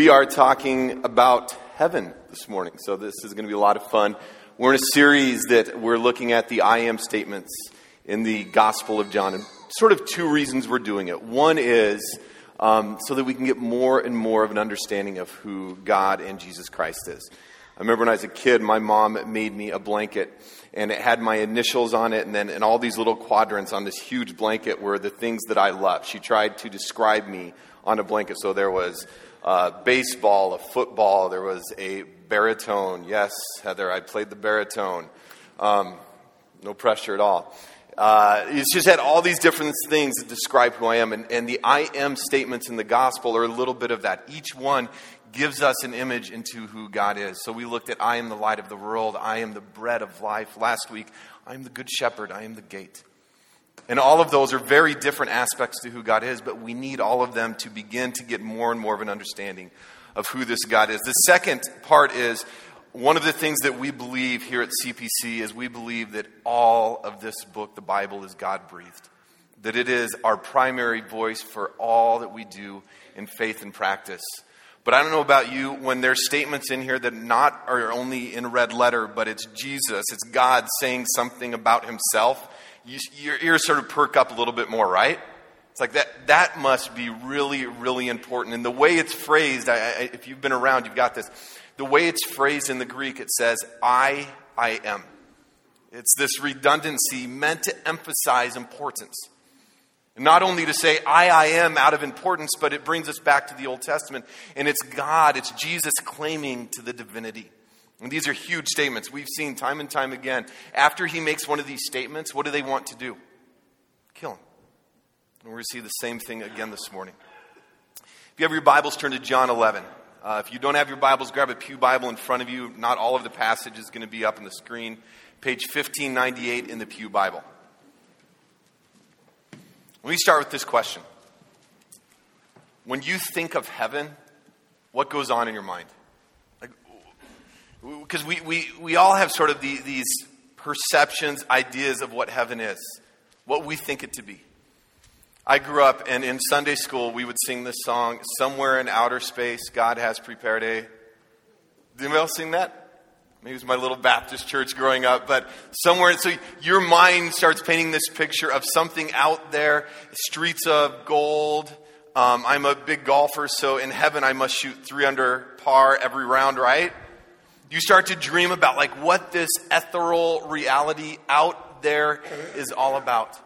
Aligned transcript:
We 0.00 0.08
are 0.08 0.24
talking 0.24 1.04
about 1.04 1.52
heaven 1.74 2.14
this 2.30 2.48
morning, 2.48 2.72
so 2.78 2.96
this 2.96 3.22
is 3.22 3.34
going 3.34 3.44
to 3.44 3.48
be 3.48 3.54
a 3.54 3.58
lot 3.58 3.76
of 3.76 3.82
fun. 3.90 4.16
We're 4.56 4.72
in 4.72 4.80
a 4.80 4.94
series 4.94 5.42
that 5.50 5.78
we're 5.78 5.98
looking 5.98 6.32
at 6.32 6.48
the 6.48 6.62
I 6.62 6.78
am 6.78 6.96
statements 6.96 7.52
in 8.06 8.22
the 8.22 8.44
Gospel 8.44 8.98
of 8.98 9.10
John, 9.10 9.34
and 9.34 9.44
sort 9.68 9.92
of 9.92 10.06
two 10.06 10.32
reasons 10.32 10.66
we're 10.66 10.78
doing 10.78 11.08
it. 11.08 11.22
One 11.22 11.58
is 11.58 12.18
um, 12.58 12.96
so 13.06 13.14
that 13.14 13.24
we 13.24 13.34
can 13.34 13.44
get 13.44 13.58
more 13.58 14.00
and 14.00 14.16
more 14.16 14.42
of 14.42 14.50
an 14.50 14.56
understanding 14.56 15.18
of 15.18 15.28
who 15.28 15.76
God 15.84 16.22
and 16.22 16.40
Jesus 16.40 16.70
Christ 16.70 17.06
is. 17.06 17.28
I 17.76 17.80
remember 17.80 18.00
when 18.00 18.08
I 18.08 18.12
was 18.12 18.24
a 18.24 18.28
kid, 18.28 18.62
my 18.62 18.78
mom 18.78 19.18
made 19.30 19.54
me 19.54 19.70
a 19.70 19.78
blanket, 19.78 20.32
and 20.72 20.90
it 20.90 21.02
had 21.02 21.20
my 21.20 21.36
initials 21.36 21.92
on 21.92 22.14
it, 22.14 22.24
and 22.24 22.34
then 22.34 22.48
and 22.48 22.64
all 22.64 22.78
these 22.78 22.96
little 22.96 23.16
quadrants 23.16 23.74
on 23.74 23.84
this 23.84 23.98
huge 23.98 24.34
blanket 24.34 24.80
were 24.80 24.98
the 24.98 25.10
things 25.10 25.42
that 25.48 25.58
I 25.58 25.70
loved. 25.70 26.06
She 26.06 26.20
tried 26.20 26.56
to 26.58 26.70
describe 26.70 27.28
me 27.28 27.52
on 27.84 27.98
a 27.98 28.02
blanket, 28.02 28.38
so 28.40 28.54
there 28.54 28.70
was 28.70 29.06
uh, 29.42 29.70
baseball, 29.82 30.54
a 30.54 30.58
football. 30.58 31.28
There 31.28 31.42
was 31.42 31.62
a 31.78 32.02
baritone. 32.02 33.04
Yes, 33.04 33.32
Heather, 33.62 33.90
I 33.90 34.00
played 34.00 34.30
the 34.30 34.36
baritone. 34.36 35.08
Um, 35.58 35.96
no 36.62 36.74
pressure 36.74 37.14
at 37.14 37.20
all. 37.20 37.56
Uh, 37.98 38.44
it's 38.48 38.72
just 38.72 38.86
had 38.86 38.98
all 38.98 39.20
these 39.20 39.38
different 39.38 39.74
things 39.88 40.14
that 40.16 40.28
describe 40.28 40.74
who 40.74 40.86
I 40.86 40.96
am. 40.96 41.12
And, 41.12 41.30
and 41.30 41.48
the 41.48 41.60
I 41.62 41.90
am 41.94 42.16
statements 42.16 42.68
in 42.68 42.76
the 42.76 42.84
gospel 42.84 43.36
are 43.36 43.44
a 43.44 43.48
little 43.48 43.74
bit 43.74 43.90
of 43.90 44.02
that. 44.02 44.24
Each 44.28 44.54
one 44.54 44.88
gives 45.32 45.62
us 45.62 45.84
an 45.84 45.94
image 45.94 46.30
into 46.30 46.66
who 46.66 46.88
God 46.88 47.18
is. 47.18 47.42
So 47.44 47.52
we 47.52 47.64
looked 47.64 47.90
at 47.90 48.02
I 48.02 48.16
am 48.16 48.28
the 48.28 48.36
light 48.36 48.58
of 48.58 48.68
the 48.68 48.76
world, 48.76 49.16
I 49.18 49.38
am 49.38 49.54
the 49.54 49.60
bread 49.60 50.02
of 50.02 50.20
life. 50.20 50.56
Last 50.56 50.90
week, 50.90 51.08
I 51.46 51.54
am 51.54 51.62
the 51.62 51.70
good 51.70 51.90
shepherd, 51.90 52.32
I 52.32 52.42
am 52.42 52.54
the 52.54 52.62
gate. 52.62 53.02
And 53.88 53.98
all 53.98 54.20
of 54.20 54.30
those 54.30 54.52
are 54.52 54.58
very 54.58 54.94
different 54.94 55.32
aspects 55.32 55.80
to 55.82 55.90
who 55.90 56.02
God 56.02 56.22
is, 56.22 56.40
but 56.40 56.60
we 56.60 56.74
need 56.74 57.00
all 57.00 57.22
of 57.22 57.34
them 57.34 57.54
to 57.56 57.70
begin 57.70 58.12
to 58.12 58.24
get 58.24 58.40
more 58.40 58.70
and 58.70 58.80
more 58.80 58.94
of 58.94 59.00
an 59.00 59.08
understanding 59.08 59.70
of 60.14 60.26
who 60.28 60.44
this 60.44 60.64
God 60.64 60.90
is. 60.90 61.00
The 61.00 61.12
second 61.12 61.62
part 61.82 62.14
is 62.14 62.44
one 62.92 63.16
of 63.16 63.24
the 63.24 63.32
things 63.32 63.58
that 63.62 63.78
we 63.78 63.90
believe 63.90 64.42
here 64.42 64.62
at 64.62 64.70
CPC 64.84 65.40
is 65.40 65.54
we 65.54 65.68
believe 65.68 66.12
that 66.12 66.26
all 66.44 67.00
of 67.04 67.20
this 67.20 67.44
book, 67.44 67.74
the 67.74 67.80
Bible, 67.80 68.24
is 68.24 68.34
God 68.34 68.68
breathed. 68.68 69.08
That 69.62 69.76
it 69.76 69.88
is 69.88 70.14
our 70.24 70.36
primary 70.36 71.00
voice 71.00 71.40
for 71.40 71.70
all 71.78 72.20
that 72.20 72.32
we 72.32 72.44
do 72.44 72.82
in 73.14 73.26
faith 73.26 73.62
and 73.62 73.72
practice. 73.72 74.22
But 74.82 74.94
I 74.94 75.02
don't 75.02 75.10
know 75.10 75.20
about 75.20 75.52
you, 75.52 75.72
when 75.72 76.00
there's 76.00 76.26
statements 76.26 76.70
in 76.70 76.82
here 76.82 76.98
that 76.98 77.12
not 77.12 77.64
are 77.66 77.92
only 77.92 78.34
in 78.34 78.50
red 78.50 78.72
letter, 78.72 79.06
but 79.06 79.28
it's 79.28 79.44
Jesus, 79.46 80.04
it's 80.10 80.24
God 80.32 80.66
saying 80.80 81.06
something 81.14 81.52
about 81.52 81.84
himself 81.84 82.48
you, 82.84 82.98
your 83.16 83.36
ears 83.40 83.66
sort 83.66 83.78
of 83.78 83.88
perk 83.88 84.16
up 84.16 84.30
a 84.30 84.34
little 84.34 84.54
bit 84.54 84.70
more, 84.70 84.88
right? 84.88 85.18
It's 85.70 85.80
like 85.80 85.92
that, 85.92 86.26
that 86.26 86.58
must 86.58 86.94
be 86.94 87.08
really, 87.08 87.66
really 87.66 88.08
important. 88.08 88.54
And 88.54 88.64
the 88.64 88.70
way 88.70 88.96
it's 88.96 89.14
phrased, 89.14 89.68
I, 89.68 89.76
I, 89.76 90.10
if 90.12 90.26
you've 90.26 90.40
been 90.40 90.52
around, 90.52 90.86
you've 90.86 90.94
got 90.94 91.14
this. 91.14 91.30
The 91.76 91.84
way 91.84 92.08
it's 92.08 92.24
phrased 92.26 92.70
in 92.70 92.78
the 92.78 92.84
Greek, 92.84 93.20
it 93.20 93.30
says, 93.30 93.58
I, 93.82 94.26
I 94.58 94.80
am. 94.84 95.04
It's 95.92 96.14
this 96.16 96.40
redundancy 96.40 97.26
meant 97.26 97.64
to 97.64 97.88
emphasize 97.88 98.56
importance. 98.56 99.16
Not 100.18 100.42
only 100.42 100.66
to 100.66 100.74
say, 100.74 100.98
I, 101.06 101.30
I 101.30 101.46
am 101.46 101.78
out 101.78 101.94
of 101.94 102.02
importance, 102.02 102.50
but 102.60 102.72
it 102.72 102.84
brings 102.84 103.08
us 103.08 103.18
back 103.18 103.46
to 103.46 103.54
the 103.54 103.66
Old 103.66 103.80
Testament. 103.80 104.26
And 104.54 104.68
it's 104.68 104.82
God, 104.82 105.36
it's 105.36 105.50
Jesus 105.52 105.94
claiming 106.04 106.68
to 106.72 106.82
the 106.82 106.92
divinity. 106.92 107.50
And 108.02 108.10
these 108.10 108.26
are 108.26 108.32
huge 108.32 108.68
statements. 108.68 109.12
We've 109.12 109.28
seen 109.36 109.54
time 109.54 109.80
and 109.80 109.90
time 109.90 110.12
again. 110.12 110.46
After 110.74 111.06
he 111.06 111.20
makes 111.20 111.46
one 111.46 111.60
of 111.60 111.66
these 111.66 111.84
statements, 111.84 112.34
what 112.34 112.46
do 112.46 112.52
they 112.52 112.62
want 112.62 112.86
to 112.88 112.96
do? 112.96 113.16
Kill 114.14 114.32
him. 114.32 114.38
And 115.42 115.50
we're 115.50 115.56
going 115.56 115.64
to 115.64 115.78
see 115.78 115.80
the 115.80 115.88
same 115.88 116.18
thing 116.18 116.42
again 116.42 116.70
this 116.70 116.90
morning. 116.92 117.14
If 117.96 118.34
you 118.38 118.44
have 118.44 118.52
your 118.52 118.62
Bibles, 118.62 118.96
turn 118.96 119.12
to 119.12 119.18
John 119.18 119.50
11. 119.50 119.82
Uh, 120.22 120.42
if 120.44 120.52
you 120.52 120.58
don't 120.58 120.74
have 120.74 120.88
your 120.88 120.96
Bibles, 120.96 121.30
grab 121.30 121.50
a 121.50 121.54
Pew 121.54 121.76
Bible 121.76 122.08
in 122.08 122.16
front 122.16 122.42
of 122.42 122.48
you. 122.48 122.72
Not 122.76 122.98
all 122.98 123.16
of 123.16 123.22
the 123.22 123.30
passage 123.30 123.78
is 123.78 123.90
going 123.90 124.02
to 124.02 124.10
be 124.10 124.24
up 124.24 124.38
on 124.38 124.44
the 124.44 124.50
screen. 124.50 124.98
Page 125.40 125.66
1598 125.74 126.68
in 126.68 126.78
the 126.78 126.86
Pew 126.86 127.08
Bible. 127.08 127.42
Let 130.02 130.10
me 130.10 130.16
start 130.16 130.40
with 130.40 130.50
this 130.50 130.64
question. 130.64 131.02
When 132.84 133.02
you 133.02 133.18
think 133.18 133.54
of 133.54 133.68
heaven, 133.68 134.10
what 134.92 135.10
goes 135.10 135.30
on 135.30 135.48
in 135.48 135.54
your 135.54 135.62
mind? 135.62 135.86
Because 137.82 138.24
we, 138.24 138.40
we, 138.42 138.68
we 138.80 138.96
all 138.96 139.14
have 139.14 139.30
sort 139.32 139.50
of 139.50 139.60
the, 139.60 139.78
these 139.78 140.06
perceptions, 140.56 141.44
ideas 141.50 142.02
of 142.02 142.12
what 142.12 142.28
heaven 142.28 142.60
is, 142.60 142.78
what 143.46 143.64
we 143.64 143.76
think 143.76 144.02
it 144.02 144.12
to 144.14 144.22
be. 144.22 144.40
I 145.46 145.58
grew 145.58 145.82
up, 145.82 146.04
and 146.06 146.22
in 146.22 146.38
Sunday 146.38 146.74
school, 146.74 147.12
we 147.12 147.24
would 147.24 147.36
sing 147.46 147.64
this 147.64 147.76
song, 147.84 148.20
Somewhere 148.38 148.78
in 148.78 148.88
Outer 148.88 149.20
Space, 149.20 149.70
God 149.70 149.98
Has 149.98 150.18
Prepared 150.18 150.62
a. 150.62 150.82
Did 150.82 150.88
anybody 151.98 152.18
else 152.18 152.36
sing 152.36 152.50
that? 152.50 152.80
Maybe 153.42 153.52
it 153.52 153.54
was 153.54 153.64
my 153.64 153.76
little 153.76 153.96
Baptist 153.96 154.46
church 154.46 154.76
growing 154.76 155.06
up, 155.06 155.26
but 155.26 155.48
somewhere, 155.72 156.12
so 156.18 156.30
your 156.60 156.82
mind 156.82 157.32
starts 157.32 157.62
painting 157.62 157.90
this 157.90 158.06
picture 158.10 158.52
of 158.52 158.64
something 158.74 159.10
out 159.14 159.50
there, 159.50 159.86
streets 160.12 160.66
of 160.66 161.06
gold. 161.06 161.74
Um, 162.14 162.44
I'm 162.46 162.66
a 162.66 162.74
big 162.74 163.04
golfer, 163.04 163.48
so 163.48 163.78
in 163.78 163.90
heaven 163.90 164.24
I 164.24 164.34
must 164.34 164.54
shoot 164.54 164.76
three 164.86 165.06
under 165.06 165.56
par 165.64 165.98
every 166.00 166.26
round, 166.26 166.58
right? 166.58 166.92
You 167.70 167.80
start 167.80 168.06
to 168.06 168.16
dream 168.16 168.50
about 168.50 168.76
like 168.76 168.90
what 169.02 169.30
this 169.30 169.48
ethereal 169.70 170.48
reality 170.48 171.18
out 171.28 171.82
there 171.82 172.20
is 172.56 172.72
all 172.72 172.96
about. 172.96 173.38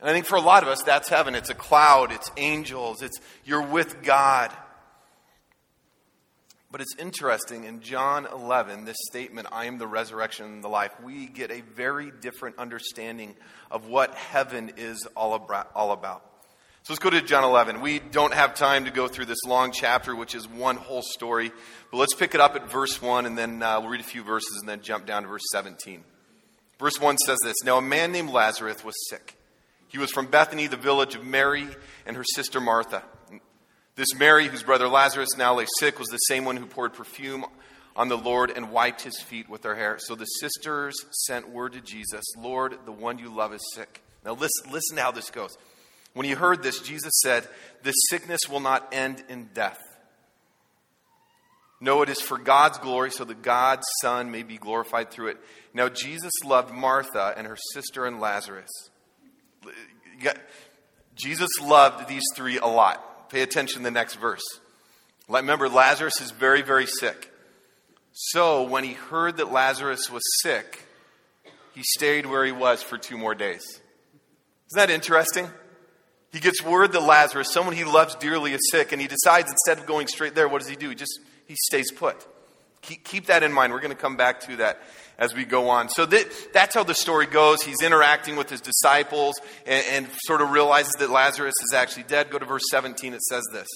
And 0.00 0.10
I 0.10 0.12
think 0.12 0.26
for 0.26 0.36
a 0.36 0.40
lot 0.40 0.62
of 0.62 0.68
us, 0.68 0.82
that's 0.82 1.08
heaven. 1.08 1.34
It's 1.34 1.48
a 1.48 1.54
cloud, 1.54 2.12
it's 2.12 2.30
angels, 2.36 3.00
it's 3.00 3.18
you're 3.44 3.66
with 3.66 4.02
God. 4.02 4.52
But 6.70 6.82
it's 6.82 6.94
interesting 6.98 7.64
in 7.64 7.80
John 7.80 8.26
11, 8.26 8.84
this 8.84 8.96
statement, 9.08 9.46
I 9.50 9.66
am 9.66 9.78
the 9.78 9.86
resurrection 9.86 10.46
and 10.46 10.64
the 10.64 10.68
life, 10.68 10.90
we 11.02 11.26
get 11.26 11.52
a 11.52 11.60
very 11.60 12.10
different 12.20 12.58
understanding 12.58 13.36
of 13.70 13.86
what 13.86 14.12
heaven 14.14 14.72
is 14.76 15.06
all 15.16 15.32
about. 15.34 16.33
So 16.84 16.92
let's 16.92 17.02
go 17.02 17.08
to 17.08 17.22
John 17.22 17.44
11. 17.44 17.80
We 17.80 17.98
don't 17.98 18.34
have 18.34 18.54
time 18.54 18.84
to 18.84 18.90
go 18.90 19.08
through 19.08 19.24
this 19.24 19.42
long 19.46 19.72
chapter, 19.72 20.14
which 20.14 20.34
is 20.34 20.46
one 20.46 20.76
whole 20.76 21.00
story, 21.00 21.50
but 21.90 21.96
let's 21.96 22.12
pick 22.14 22.34
it 22.34 22.42
up 22.42 22.56
at 22.56 22.70
verse 22.70 23.00
1 23.00 23.24
and 23.24 23.38
then 23.38 23.62
uh, 23.62 23.80
we'll 23.80 23.88
read 23.88 24.02
a 24.02 24.04
few 24.04 24.22
verses 24.22 24.58
and 24.60 24.68
then 24.68 24.82
jump 24.82 25.06
down 25.06 25.22
to 25.22 25.28
verse 25.30 25.44
17. 25.50 26.04
Verse 26.78 27.00
1 27.00 27.16
says 27.16 27.38
this 27.42 27.56
Now 27.64 27.78
a 27.78 27.82
man 27.82 28.12
named 28.12 28.28
Lazarus 28.28 28.84
was 28.84 28.94
sick. 29.08 29.34
He 29.88 29.96
was 29.96 30.10
from 30.10 30.26
Bethany, 30.26 30.66
the 30.66 30.76
village 30.76 31.14
of 31.14 31.24
Mary 31.24 31.66
and 32.04 32.18
her 32.18 32.24
sister 32.34 32.60
Martha. 32.60 33.02
This 33.96 34.14
Mary, 34.14 34.48
whose 34.48 34.62
brother 34.62 34.86
Lazarus 34.86 35.38
now 35.38 35.54
lay 35.54 35.66
sick, 35.78 35.98
was 35.98 36.08
the 36.08 36.18
same 36.18 36.44
one 36.44 36.58
who 36.58 36.66
poured 36.66 36.92
perfume 36.92 37.46
on 37.96 38.10
the 38.10 38.18
Lord 38.18 38.50
and 38.50 38.70
wiped 38.70 39.00
his 39.00 39.18
feet 39.22 39.48
with 39.48 39.64
her 39.64 39.74
hair. 39.74 39.96
So 40.00 40.16
the 40.16 40.26
sisters 40.26 40.96
sent 41.26 41.48
word 41.48 41.72
to 41.72 41.80
Jesus 41.80 42.24
Lord, 42.36 42.76
the 42.84 42.92
one 42.92 43.18
you 43.18 43.34
love 43.34 43.54
is 43.54 43.64
sick. 43.72 44.02
Now 44.22 44.32
listen, 44.32 44.70
listen 44.70 44.96
to 44.96 45.02
how 45.02 45.12
this 45.12 45.30
goes. 45.30 45.56
When 46.14 46.24
he 46.24 46.32
heard 46.32 46.62
this, 46.62 46.80
Jesus 46.80 47.12
said, 47.22 47.46
This 47.82 47.94
sickness 48.08 48.48
will 48.48 48.60
not 48.60 48.88
end 48.92 49.22
in 49.28 49.50
death. 49.52 49.80
No, 51.80 52.02
it 52.02 52.08
is 52.08 52.20
for 52.20 52.38
God's 52.38 52.78
glory, 52.78 53.10
so 53.10 53.24
that 53.24 53.42
God's 53.42 53.86
Son 54.00 54.30
may 54.30 54.42
be 54.42 54.56
glorified 54.56 55.10
through 55.10 55.28
it. 55.28 55.38
Now, 55.74 55.88
Jesus 55.88 56.32
loved 56.44 56.72
Martha 56.72 57.34
and 57.36 57.46
her 57.46 57.58
sister 57.72 58.06
and 58.06 58.20
Lazarus. 58.20 58.70
Jesus 61.14 61.50
loved 61.60 62.08
these 62.08 62.22
three 62.34 62.58
a 62.58 62.66
lot. 62.66 63.28
Pay 63.28 63.42
attention 63.42 63.78
to 63.78 63.84
the 63.84 63.90
next 63.90 64.14
verse. 64.14 64.44
Remember, 65.28 65.68
Lazarus 65.68 66.20
is 66.20 66.30
very, 66.30 66.62
very 66.62 66.86
sick. 66.86 67.30
So, 68.12 68.62
when 68.62 68.84
he 68.84 68.92
heard 68.92 69.38
that 69.38 69.52
Lazarus 69.52 70.08
was 70.08 70.22
sick, 70.42 70.86
he 71.74 71.82
stayed 71.82 72.26
where 72.26 72.44
he 72.44 72.52
was 72.52 72.82
for 72.82 72.96
two 72.96 73.18
more 73.18 73.34
days. 73.34 73.64
Isn't 74.70 74.76
that 74.76 74.90
interesting? 74.90 75.48
He 76.34 76.40
gets 76.40 76.60
word 76.64 76.90
that 76.94 77.00
Lazarus, 77.00 77.52
someone 77.52 77.76
he 77.76 77.84
loves 77.84 78.16
dearly, 78.16 78.54
is 78.54 78.60
sick, 78.72 78.90
and 78.90 79.00
he 79.00 79.06
decides 79.06 79.48
instead 79.48 79.78
of 79.78 79.86
going 79.86 80.08
straight 80.08 80.34
there, 80.34 80.48
what 80.48 80.58
does 80.58 80.68
he 80.68 80.74
do? 80.74 80.88
He 80.88 80.96
just 80.96 81.20
he 81.46 81.54
stays 81.54 81.92
put. 81.92 82.26
Keep, 82.82 83.04
keep 83.04 83.26
that 83.26 83.44
in 83.44 83.52
mind. 83.52 83.72
We're 83.72 83.78
going 83.78 83.94
to 83.94 83.96
come 83.96 84.16
back 84.16 84.40
to 84.40 84.56
that 84.56 84.82
as 85.16 85.32
we 85.32 85.44
go 85.44 85.68
on. 85.68 85.88
So 85.88 86.04
that, 86.06 86.26
that's 86.52 86.74
how 86.74 86.82
the 86.82 86.94
story 86.94 87.26
goes. 87.26 87.62
He's 87.62 87.80
interacting 87.82 88.34
with 88.34 88.50
his 88.50 88.60
disciples 88.60 89.36
and, 89.64 89.84
and 89.88 90.08
sort 90.26 90.40
of 90.40 90.50
realizes 90.50 90.92
that 90.98 91.08
Lazarus 91.08 91.54
is 91.62 91.72
actually 91.72 92.02
dead. 92.02 92.30
Go 92.30 92.40
to 92.40 92.44
verse 92.44 92.64
17. 92.68 93.14
It 93.14 93.22
says 93.22 93.44
this. 93.52 93.68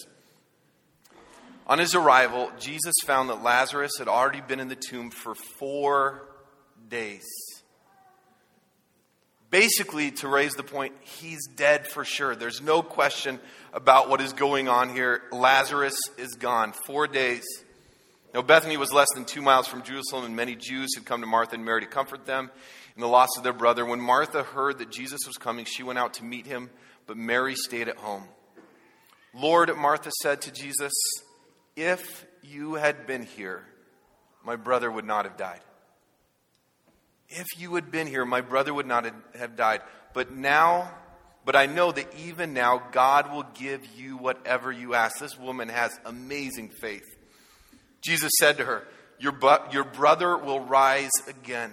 On 1.68 1.78
his 1.78 1.94
arrival, 1.94 2.50
Jesus 2.58 2.94
found 3.06 3.30
that 3.30 3.40
Lazarus 3.40 3.92
had 3.98 4.08
already 4.08 4.40
been 4.40 4.58
in 4.58 4.66
the 4.66 4.74
tomb 4.74 5.10
for 5.10 5.36
four 5.36 6.28
days. 6.88 7.24
Basically, 9.50 10.10
to 10.10 10.28
raise 10.28 10.52
the 10.54 10.62
point, 10.62 10.94
he's 11.00 11.46
dead 11.46 11.86
for 11.86 12.04
sure. 12.04 12.36
There's 12.36 12.60
no 12.60 12.82
question 12.82 13.40
about 13.72 14.10
what 14.10 14.20
is 14.20 14.34
going 14.34 14.68
on 14.68 14.90
here. 14.90 15.22
Lazarus 15.32 15.98
is 16.18 16.34
gone. 16.34 16.72
Four 16.72 17.06
days. 17.06 17.44
Now, 18.34 18.42
Bethany 18.42 18.76
was 18.76 18.92
less 18.92 19.08
than 19.14 19.24
two 19.24 19.40
miles 19.40 19.66
from 19.66 19.82
Jerusalem, 19.82 20.26
and 20.26 20.36
many 20.36 20.54
Jews 20.54 20.94
had 20.94 21.06
come 21.06 21.22
to 21.22 21.26
Martha 21.26 21.54
and 21.54 21.64
Mary 21.64 21.80
to 21.80 21.86
comfort 21.86 22.26
them 22.26 22.50
in 22.94 23.00
the 23.00 23.08
loss 23.08 23.30
of 23.38 23.42
their 23.42 23.54
brother. 23.54 23.86
When 23.86 24.00
Martha 24.00 24.42
heard 24.42 24.78
that 24.78 24.90
Jesus 24.90 25.20
was 25.26 25.38
coming, 25.38 25.64
she 25.64 25.82
went 25.82 25.98
out 25.98 26.14
to 26.14 26.24
meet 26.24 26.46
him, 26.46 26.68
but 27.06 27.16
Mary 27.16 27.54
stayed 27.54 27.88
at 27.88 27.96
home. 27.96 28.24
Lord, 29.32 29.74
Martha 29.76 30.10
said 30.22 30.42
to 30.42 30.52
Jesus, 30.52 30.92
If 31.74 32.26
you 32.42 32.74
had 32.74 33.06
been 33.06 33.22
here, 33.22 33.64
my 34.44 34.56
brother 34.56 34.90
would 34.90 35.06
not 35.06 35.24
have 35.24 35.38
died. 35.38 35.60
If 37.28 37.46
you 37.58 37.74
had 37.74 37.90
been 37.90 38.06
here, 38.06 38.24
my 38.24 38.40
brother 38.40 38.72
would 38.72 38.86
not 38.86 39.06
have 39.36 39.56
died. 39.56 39.82
But 40.14 40.32
now, 40.32 40.90
but 41.44 41.56
I 41.56 41.66
know 41.66 41.92
that 41.92 42.14
even 42.18 42.54
now, 42.54 42.82
God 42.92 43.32
will 43.32 43.46
give 43.54 43.84
you 43.96 44.16
whatever 44.16 44.72
you 44.72 44.94
ask. 44.94 45.18
This 45.18 45.38
woman 45.38 45.68
has 45.68 45.98
amazing 46.04 46.70
faith. 46.70 47.04
Jesus 48.00 48.32
said 48.38 48.58
to 48.58 48.64
her, 48.64 48.86
Your, 49.18 49.36
your 49.70 49.84
brother 49.84 50.36
will 50.36 50.60
rise 50.60 51.10
again. 51.26 51.72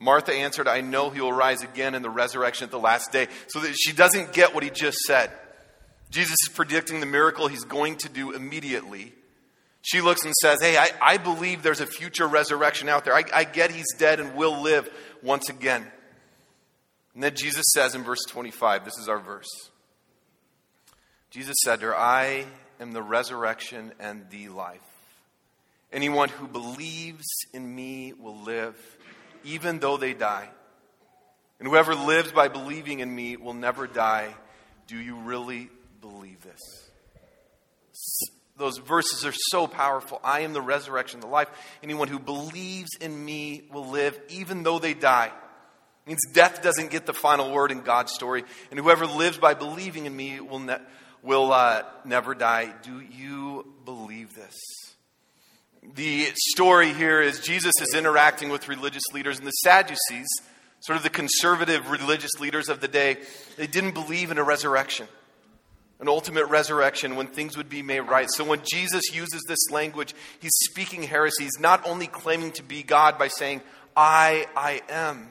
Martha 0.00 0.32
answered, 0.32 0.68
I 0.68 0.80
know 0.80 1.10
he 1.10 1.20
will 1.20 1.32
rise 1.32 1.62
again 1.62 1.94
in 1.94 2.02
the 2.02 2.10
resurrection 2.10 2.64
at 2.64 2.70
the 2.70 2.78
last 2.78 3.10
day. 3.10 3.26
So 3.48 3.60
that 3.60 3.74
she 3.76 3.92
doesn't 3.92 4.32
get 4.32 4.54
what 4.54 4.62
he 4.62 4.70
just 4.70 4.98
said. 4.98 5.30
Jesus 6.10 6.36
is 6.46 6.54
predicting 6.54 7.00
the 7.00 7.06
miracle 7.06 7.48
he's 7.48 7.64
going 7.64 7.96
to 7.96 8.08
do 8.08 8.32
immediately. 8.32 9.12
She 9.88 10.02
looks 10.02 10.26
and 10.26 10.34
says, 10.42 10.58
Hey, 10.60 10.76
I, 10.76 10.90
I 11.00 11.16
believe 11.16 11.62
there's 11.62 11.80
a 11.80 11.86
future 11.86 12.28
resurrection 12.28 12.90
out 12.90 13.06
there. 13.06 13.14
I, 13.14 13.24
I 13.32 13.44
get 13.44 13.70
he's 13.70 13.94
dead 13.96 14.20
and 14.20 14.34
will 14.34 14.60
live 14.60 14.86
once 15.22 15.48
again. 15.48 15.86
And 17.14 17.22
then 17.22 17.34
Jesus 17.34 17.64
says 17.72 17.94
in 17.94 18.04
verse 18.04 18.22
25, 18.28 18.84
this 18.84 18.98
is 18.98 19.08
our 19.08 19.18
verse. 19.18 19.48
Jesus 21.30 21.56
said 21.64 21.80
to 21.80 21.86
her, 21.86 21.96
I 21.96 22.44
am 22.78 22.92
the 22.92 23.02
resurrection 23.02 23.94
and 23.98 24.28
the 24.28 24.50
life. 24.50 24.82
Anyone 25.90 26.28
who 26.28 26.46
believes 26.46 27.24
in 27.54 27.74
me 27.74 28.12
will 28.12 28.42
live, 28.42 28.76
even 29.42 29.78
though 29.78 29.96
they 29.96 30.12
die. 30.12 30.50
And 31.58 31.66
whoever 31.66 31.94
lives 31.94 32.30
by 32.30 32.48
believing 32.48 33.00
in 33.00 33.14
me 33.14 33.38
will 33.38 33.54
never 33.54 33.86
die. 33.86 34.34
Do 34.86 34.98
you 34.98 35.16
really 35.16 35.70
believe 36.02 36.42
this? 36.42 36.90
Those 38.58 38.78
verses 38.78 39.24
are 39.24 39.34
so 39.50 39.68
powerful. 39.68 40.20
I 40.24 40.40
am 40.40 40.52
the 40.52 40.60
resurrection, 40.60 41.20
the 41.20 41.28
life. 41.28 41.48
Anyone 41.82 42.08
who 42.08 42.18
believes 42.18 42.90
in 43.00 43.24
me 43.24 43.62
will 43.72 43.88
live, 43.88 44.20
even 44.28 44.64
though 44.64 44.80
they 44.80 44.94
die. 44.94 45.26
It 45.26 46.08
means 46.08 46.20
death 46.32 46.60
doesn't 46.60 46.90
get 46.90 47.06
the 47.06 47.14
final 47.14 47.52
word 47.52 47.70
in 47.70 47.82
God's 47.82 48.12
story. 48.12 48.44
And 48.70 48.80
whoever 48.80 49.06
lives 49.06 49.38
by 49.38 49.54
believing 49.54 50.06
in 50.06 50.16
me 50.16 50.40
will, 50.40 50.58
ne- 50.58 50.80
will 51.22 51.52
uh, 51.52 51.84
never 52.04 52.34
die. 52.34 52.74
Do 52.82 53.00
you 53.00 53.72
believe 53.84 54.34
this? 54.34 54.56
The 55.94 56.26
story 56.34 56.92
here 56.92 57.22
is 57.22 57.38
Jesus 57.38 57.74
is 57.80 57.94
interacting 57.94 58.48
with 58.48 58.68
religious 58.68 59.04
leaders, 59.14 59.38
and 59.38 59.46
the 59.46 59.52
Sadducees, 59.52 60.26
sort 60.80 60.96
of 60.96 61.04
the 61.04 61.10
conservative 61.10 61.90
religious 61.90 62.32
leaders 62.40 62.68
of 62.68 62.80
the 62.80 62.88
day, 62.88 63.18
they 63.56 63.68
didn't 63.68 63.94
believe 63.94 64.32
in 64.32 64.38
a 64.38 64.42
resurrection 64.42 65.06
an 66.00 66.08
ultimate 66.08 66.46
resurrection 66.46 67.16
when 67.16 67.26
things 67.26 67.56
would 67.56 67.68
be 67.68 67.82
made 67.82 68.00
right. 68.00 68.28
So 68.30 68.44
when 68.44 68.60
Jesus 68.64 69.12
uses 69.12 69.42
this 69.48 69.70
language, 69.70 70.14
he's 70.40 70.52
speaking 70.70 71.02
heresy. 71.02 71.44
He's 71.44 71.58
not 71.58 71.86
only 71.86 72.06
claiming 72.06 72.52
to 72.52 72.62
be 72.62 72.82
God 72.82 73.18
by 73.18 73.28
saying, 73.28 73.62
I, 73.96 74.46
I 74.56 74.82
am. 74.88 75.30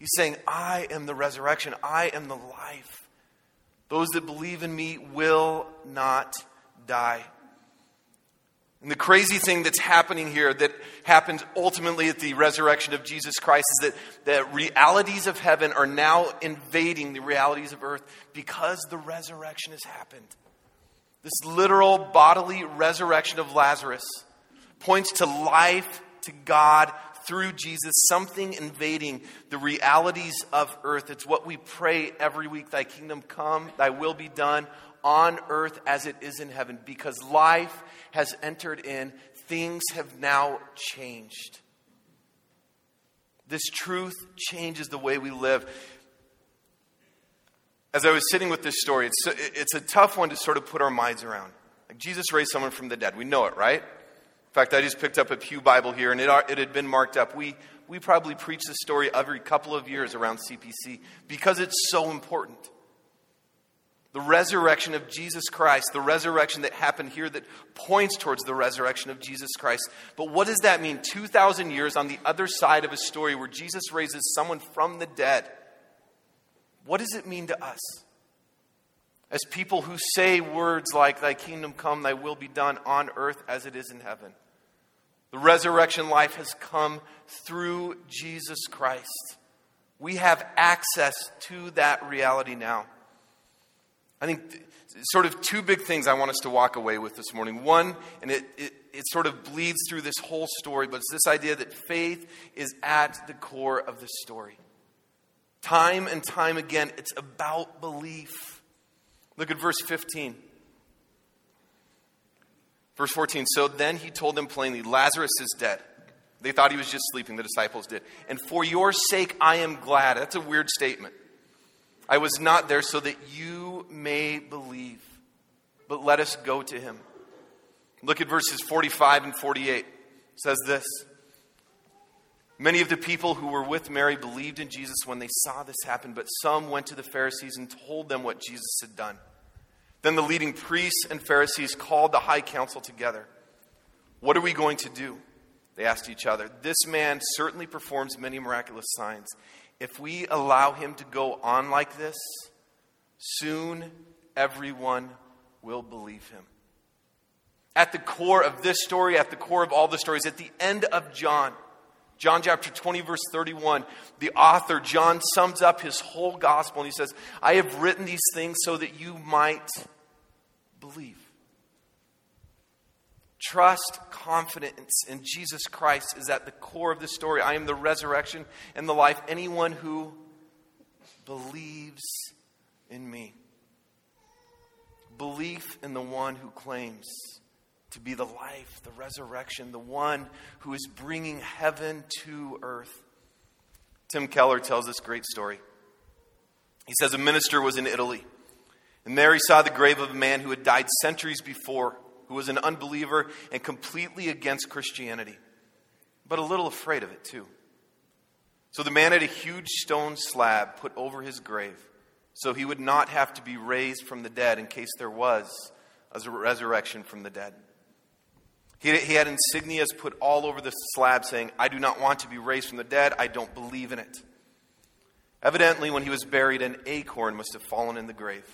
He's 0.00 0.10
saying, 0.16 0.36
I 0.48 0.88
am 0.90 1.06
the 1.06 1.14
resurrection. 1.14 1.74
I 1.82 2.10
am 2.12 2.26
the 2.26 2.34
life. 2.34 3.06
Those 3.88 4.08
that 4.08 4.26
believe 4.26 4.64
in 4.64 4.74
me 4.74 4.98
will 4.98 5.66
not 5.86 6.34
die. 6.86 7.22
And 8.82 8.90
the 8.90 8.96
crazy 8.96 9.38
thing 9.38 9.62
that's 9.62 9.78
happening 9.78 10.32
here, 10.32 10.52
that 10.52 10.72
happens 11.04 11.44
ultimately 11.56 12.08
at 12.08 12.18
the 12.18 12.34
resurrection 12.34 12.94
of 12.94 13.04
Jesus 13.04 13.36
Christ, 13.36 13.66
is 13.80 13.92
that 13.92 13.96
the 14.24 14.44
realities 14.52 15.28
of 15.28 15.38
heaven 15.38 15.72
are 15.72 15.86
now 15.86 16.26
invading 16.42 17.12
the 17.12 17.20
realities 17.20 17.72
of 17.72 17.84
earth 17.84 18.02
because 18.32 18.80
the 18.90 18.96
resurrection 18.98 19.70
has 19.72 19.84
happened. 19.84 20.26
This 21.22 21.44
literal 21.46 21.98
bodily 21.98 22.64
resurrection 22.64 23.38
of 23.38 23.54
Lazarus 23.54 24.02
points 24.80 25.12
to 25.18 25.26
life, 25.26 26.02
to 26.22 26.32
God 26.44 26.92
through 27.24 27.52
Jesus, 27.52 27.92
something 28.08 28.52
invading 28.52 29.20
the 29.50 29.58
realities 29.58 30.34
of 30.52 30.76
earth. 30.82 31.08
It's 31.08 31.24
what 31.24 31.46
we 31.46 31.56
pray 31.56 32.10
every 32.18 32.48
week 32.48 32.70
Thy 32.70 32.82
kingdom 32.82 33.22
come, 33.22 33.70
Thy 33.76 33.90
will 33.90 34.14
be 34.14 34.28
done 34.28 34.66
on 35.04 35.38
earth 35.48 35.80
as 35.86 36.06
it 36.06 36.16
is 36.20 36.40
in 36.40 36.48
heaven, 36.50 36.78
because 36.84 37.22
life 37.22 37.82
has 38.12 38.34
entered 38.42 38.84
in, 38.84 39.12
things 39.46 39.82
have 39.94 40.18
now 40.18 40.58
changed. 40.74 41.60
This 43.48 43.62
truth 43.64 44.14
changes 44.36 44.88
the 44.88 44.98
way 44.98 45.18
we 45.18 45.30
live. 45.30 45.66
As 47.92 48.06
I 48.06 48.10
was 48.10 48.22
sitting 48.30 48.48
with 48.48 48.62
this 48.62 48.80
story, 48.80 49.06
it's, 49.06 49.26
it's 49.26 49.74
a 49.74 49.80
tough 49.80 50.16
one 50.16 50.30
to 50.30 50.36
sort 50.36 50.56
of 50.56 50.66
put 50.66 50.80
our 50.80 50.90
minds 50.90 51.22
around. 51.22 51.52
Like 51.88 51.98
Jesus 51.98 52.32
raised 52.32 52.50
someone 52.50 52.70
from 52.70 52.88
the 52.88 52.96
dead. 52.96 53.16
We 53.16 53.24
know 53.24 53.44
it, 53.44 53.56
right? 53.56 53.82
In 53.82 54.54
fact, 54.54 54.72
I 54.72 54.80
just 54.80 54.98
picked 54.98 55.18
up 55.18 55.30
a 55.30 55.36
Pew 55.36 55.60
Bible 55.60 55.92
here, 55.92 56.12
and 56.12 56.20
it, 56.20 56.30
it 56.48 56.56
had 56.56 56.72
been 56.72 56.86
marked 56.86 57.18
up. 57.18 57.36
We, 57.36 57.54
we 57.88 57.98
probably 57.98 58.34
preach 58.34 58.62
this 58.66 58.78
story 58.80 59.12
every 59.12 59.40
couple 59.40 59.74
of 59.74 59.88
years 59.88 60.14
around 60.14 60.38
CPC 60.38 61.00
because 61.28 61.58
it's 61.58 61.90
so 61.90 62.10
important. 62.10 62.70
The 64.12 64.20
resurrection 64.20 64.94
of 64.94 65.08
Jesus 65.08 65.44
Christ, 65.50 65.86
the 65.92 66.00
resurrection 66.00 66.62
that 66.62 66.74
happened 66.74 67.10
here 67.10 67.30
that 67.30 67.44
points 67.74 68.16
towards 68.18 68.42
the 68.42 68.54
resurrection 68.54 69.10
of 69.10 69.20
Jesus 69.20 69.50
Christ. 69.58 69.88
But 70.16 70.30
what 70.30 70.46
does 70.46 70.58
that 70.58 70.82
mean? 70.82 71.00
2,000 71.02 71.70
years 71.70 71.96
on 71.96 72.08
the 72.08 72.18
other 72.24 72.46
side 72.46 72.84
of 72.84 72.92
a 72.92 72.98
story 72.98 73.34
where 73.34 73.48
Jesus 73.48 73.90
raises 73.90 74.34
someone 74.34 74.60
from 74.74 74.98
the 74.98 75.06
dead. 75.06 75.50
What 76.84 77.00
does 77.00 77.14
it 77.14 77.26
mean 77.26 77.46
to 77.46 77.64
us? 77.64 77.78
As 79.30 79.40
people 79.50 79.80
who 79.80 79.96
say 80.14 80.42
words 80.42 80.92
like, 80.92 81.22
Thy 81.22 81.32
kingdom 81.32 81.72
come, 81.72 82.02
Thy 82.02 82.12
will 82.12 82.34
be 82.34 82.48
done 82.48 82.78
on 82.84 83.08
earth 83.16 83.42
as 83.48 83.64
it 83.64 83.74
is 83.74 83.90
in 83.90 84.00
heaven. 84.00 84.34
The 85.30 85.38
resurrection 85.38 86.10
life 86.10 86.34
has 86.34 86.52
come 86.52 87.00
through 87.26 87.96
Jesus 88.08 88.66
Christ. 88.70 89.38
We 89.98 90.16
have 90.16 90.44
access 90.56 91.14
to 91.48 91.70
that 91.70 92.06
reality 92.06 92.54
now. 92.54 92.84
I 94.22 94.26
think 94.26 94.62
sort 95.10 95.26
of 95.26 95.40
two 95.40 95.62
big 95.62 95.80
things 95.80 96.06
I 96.06 96.14
want 96.14 96.30
us 96.30 96.38
to 96.42 96.50
walk 96.50 96.76
away 96.76 96.96
with 96.96 97.16
this 97.16 97.34
morning. 97.34 97.64
One, 97.64 97.96
and 98.22 98.30
it, 98.30 98.44
it, 98.56 98.72
it 98.92 99.02
sort 99.08 99.26
of 99.26 99.42
bleeds 99.42 99.80
through 99.88 100.02
this 100.02 100.14
whole 100.22 100.46
story, 100.58 100.86
but 100.86 100.98
it's 100.98 101.10
this 101.10 101.26
idea 101.26 101.56
that 101.56 101.74
faith 101.74 102.30
is 102.54 102.72
at 102.84 103.26
the 103.26 103.34
core 103.34 103.80
of 103.80 104.00
the 104.00 104.06
story. 104.22 104.58
Time 105.60 106.06
and 106.06 106.22
time 106.22 106.56
again, 106.56 106.92
it's 106.96 107.12
about 107.16 107.80
belief. 107.80 108.62
Look 109.36 109.50
at 109.50 109.60
verse 109.60 109.80
15. 109.80 110.36
Verse 112.96 113.10
14. 113.10 113.44
So 113.46 113.66
then 113.66 113.96
he 113.96 114.10
told 114.10 114.36
them 114.36 114.46
plainly, 114.46 114.82
Lazarus 114.82 115.32
is 115.40 115.52
dead. 115.58 115.80
They 116.40 116.52
thought 116.52 116.70
he 116.70 116.76
was 116.76 116.90
just 116.90 117.04
sleeping, 117.10 117.34
the 117.34 117.42
disciples 117.42 117.88
did. 117.88 118.02
And 118.28 118.40
for 118.40 118.64
your 118.64 118.92
sake 118.92 119.36
I 119.40 119.56
am 119.56 119.80
glad. 119.80 120.16
That's 120.16 120.36
a 120.36 120.40
weird 120.40 120.70
statement. 120.70 121.14
I 122.08 122.18
was 122.18 122.40
not 122.40 122.68
there 122.68 122.82
so 122.82 123.00
that 123.00 123.16
you 123.34 123.86
may 123.90 124.38
believe, 124.38 125.02
but 125.88 126.04
let 126.04 126.20
us 126.20 126.36
go 126.36 126.62
to 126.62 126.80
him. 126.80 126.98
Look 128.02 128.20
at 128.20 128.28
verses 128.28 128.60
45 128.60 129.24
and 129.24 129.36
48. 129.36 129.78
It 129.78 129.86
says 130.36 130.58
this 130.66 130.84
Many 132.58 132.80
of 132.80 132.88
the 132.88 132.96
people 132.96 133.34
who 133.34 133.48
were 133.48 133.62
with 133.62 133.90
Mary 133.90 134.16
believed 134.16 134.58
in 134.58 134.68
Jesus 134.68 134.96
when 135.04 135.18
they 135.18 135.28
saw 135.28 135.62
this 135.62 135.76
happen, 135.84 136.12
but 136.12 136.26
some 136.26 136.70
went 136.70 136.86
to 136.86 136.94
the 136.94 137.02
Pharisees 137.02 137.56
and 137.56 137.72
told 137.86 138.08
them 138.08 138.22
what 138.22 138.40
Jesus 138.40 138.78
had 138.80 138.96
done. 138.96 139.18
Then 140.02 140.16
the 140.16 140.22
leading 140.22 140.52
priests 140.52 141.06
and 141.10 141.20
Pharisees 141.20 141.74
called 141.74 142.12
the 142.12 142.18
high 142.18 142.40
council 142.40 142.80
together. 142.80 143.26
What 144.20 144.36
are 144.36 144.40
we 144.40 144.52
going 144.52 144.76
to 144.78 144.88
do? 144.88 145.18
They 145.74 145.84
asked 145.84 146.10
each 146.10 146.26
other. 146.26 146.50
This 146.62 146.86
man 146.86 147.20
certainly 147.34 147.66
performs 147.66 148.18
many 148.18 148.38
miraculous 148.38 148.86
signs 148.90 149.26
if 149.82 149.98
we 149.98 150.28
allow 150.28 150.70
him 150.70 150.94
to 150.94 151.04
go 151.10 151.40
on 151.42 151.68
like 151.68 151.98
this, 151.98 152.14
soon 153.18 153.90
everyone 154.36 155.10
will 155.60 155.82
believe 155.82 156.28
him. 156.28 156.44
At 157.74 157.90
the 157.90 157.98
core 157.98 158.44
of 158.44 158.62
this 158.62 158.76
story, 158.84 159.18
at 159.18 159.30
the 159.30 159.36
core 159.36 159.64
of 159.64 159.72
all 159.72 159.88
the 159.88 159.98
stories, 159.98 160.24
at 160.24 160.36
the 160.36 160.50
end 160.60 160.84
of 160.84 161.12
John, 161.12 161.52
John 162.16 162.42
chapter 162.42 162.70
20, 162.70 163.00
verse 163.00 163.22
31, 163.32 163.84
the 164.20 164.30
author, 164.36 164.78
John, 164.78 165.20
sums 165.34 165.62
up 165.62 165.80
his 165.80 165.98
whole 165.98 166.36
gospel 166.36 166.82
and 166.82 166.86
he 166.86 166.92
says, 166.92 167.12
I 167.42 167.54
have 167.54 167.82
written 167.82 168.04
these 168.04 168.22
things 168.34 168.58
so 168.62 168.76
that 168.76 169.00
you 169.00 169.18
might 169.18 169.68
believe. 170.78 171.18
Trust, 173.42 173.98
confidence 174.10 175.04
in 175.08 175.20
Jesus 175.24 175.62
Christ 175.64 176.16
is 176.16 176.30
at 176.30 176.46
the 176.46 176.52
core 176.52 176.92
of 176.92 177.00
the 177.00 177.08
story. 177.08 177.40
I 177.40 177.54
am 177.54 177.66
the 177.66 177.74
resurrection 177.74 178.44
and 178.76 178.88
the 178.88 178.94
life. 178.94 179.20
Anyone 179.26 179.72
who 179.72 180.12
believes 181.24 182.02
in 182.88 183.10
me. 183.10 183.34
Belief 185.18 185.78
in 185.82 185.92
the 185.92 186.00
one 186.00 186.36
who 186.36 186.50
claims 186.50 187.08
to 187.90 188.00
be 188.00 188.14
the 188.14 188.24
life, 188.24 188.80
the 188.84 188.90
resurrection, 188.92 189.72
the 189.72 189.78
one 189.78 190.28
who 190.60 190.72
is 190.74 190.86
bringing 190.86 191.40
heaven 191.40 192.04
to 192.20 192.58
earth. 192.62 193.02
Tim 194.12 194.28
Keller 194.28 194.60
tells 194.60 194.86
this 194.86 195.00
great 195.00 195.24
story. 195.24 195.58
He 196.86 196.94
says 197.00 197.14
a 197.14 197.18
minister 197.18 197.60
was 197.60 197.76
in 197.76 197.86
Italy, 197.86 198.24
and 199.04 199.16
there 199.16 199.34
he 199.34 199.40
saw 199.46 199.62
the 199.62 199.70
grave 199.70 199.98
of 199.98 200.10
a 200.10 200.14
man 200.14 200.40
who 200.40 200.50
had 200.50 200.62
died 200.62 200.88
centuries 201.00 201.40
before 201.40 201.96
who 202.32 202.36
was 202.36 202.48
an 202.48 202.56
unbeliever 202.56 203.30
and 203.52 203.62
completely 203.62 204.30
against 204.30 204.70
Christianity, 204.70 205.36
but 206.26 206.38
a 206.38 206.42
little 206.42 206.66
afraid 206.66 207.02
of 207.02 207.12
it 207.12 207.22
too. 207.22 207.46
So 208.70 208.82
the 208.82 208.90
man 208.90 209.12
had 209.12 209.22
a 209.22 209.26
huge 209.26 209.68
stone 209.68 210.14
slab 210.16 210.76
put 210.76 210.96
over 210.96 211.20
his 211.20 211.40
grave 211.40 211.76
so 212.32 212.54
he 212.54 212.64
would 212.64 212.80
not 212.80 213.10
have 213.10 213.34
to 213.34 213.42
be 213.42 213.58
raised 213.58 214.06
from 214.06 214.22
the 214.22 214.30
dead 214.30 214.58
in 214.58 214.66
case 214.66 214.88
there 214.98 215.10
was 215.10 215.70
a 216.14 216.30
resurrection 216.30 217.02
from 217.02 217.22
the 217.22 217.28
dead. 217.28 217.52
He, 218.78 218.96
he 218.96 219.12
had 219.12 219.26
insignias 219.26 219.94
put 219.96 220.16
all 220.18 220.46
over 220.46 220.62
the 220.62 220.70
slab 220.94 221.26
saying, 221.26 221.50
I 221.58 221.68
do 221.68 221.78
not 221.78 222.00
want 222.00 222.20
to 222.20 222.28
be 222.28 222.38
raised 222.38 222.70
from 222.70 222.78
the 222.78 222.84
dead. 222.84 223.12
I 223.18 223.26
don't 223.26 223.54
believe 223.54 223.92
in 223.92 223.98
it. 223.98 224.22
Evidently, 225.42 225.90
when 225.90 226.02
he 226.02 226.08
was 226.08 226.24
buried, 226.24 226.62
an 226.62 226.76
acorn 226.86 227.34
must 227.34 227.52
have 227.52 227.62
fallen 227.62 227.98
in 227.98 228.06
the 228.06 228.14
grave. 228.14 228.46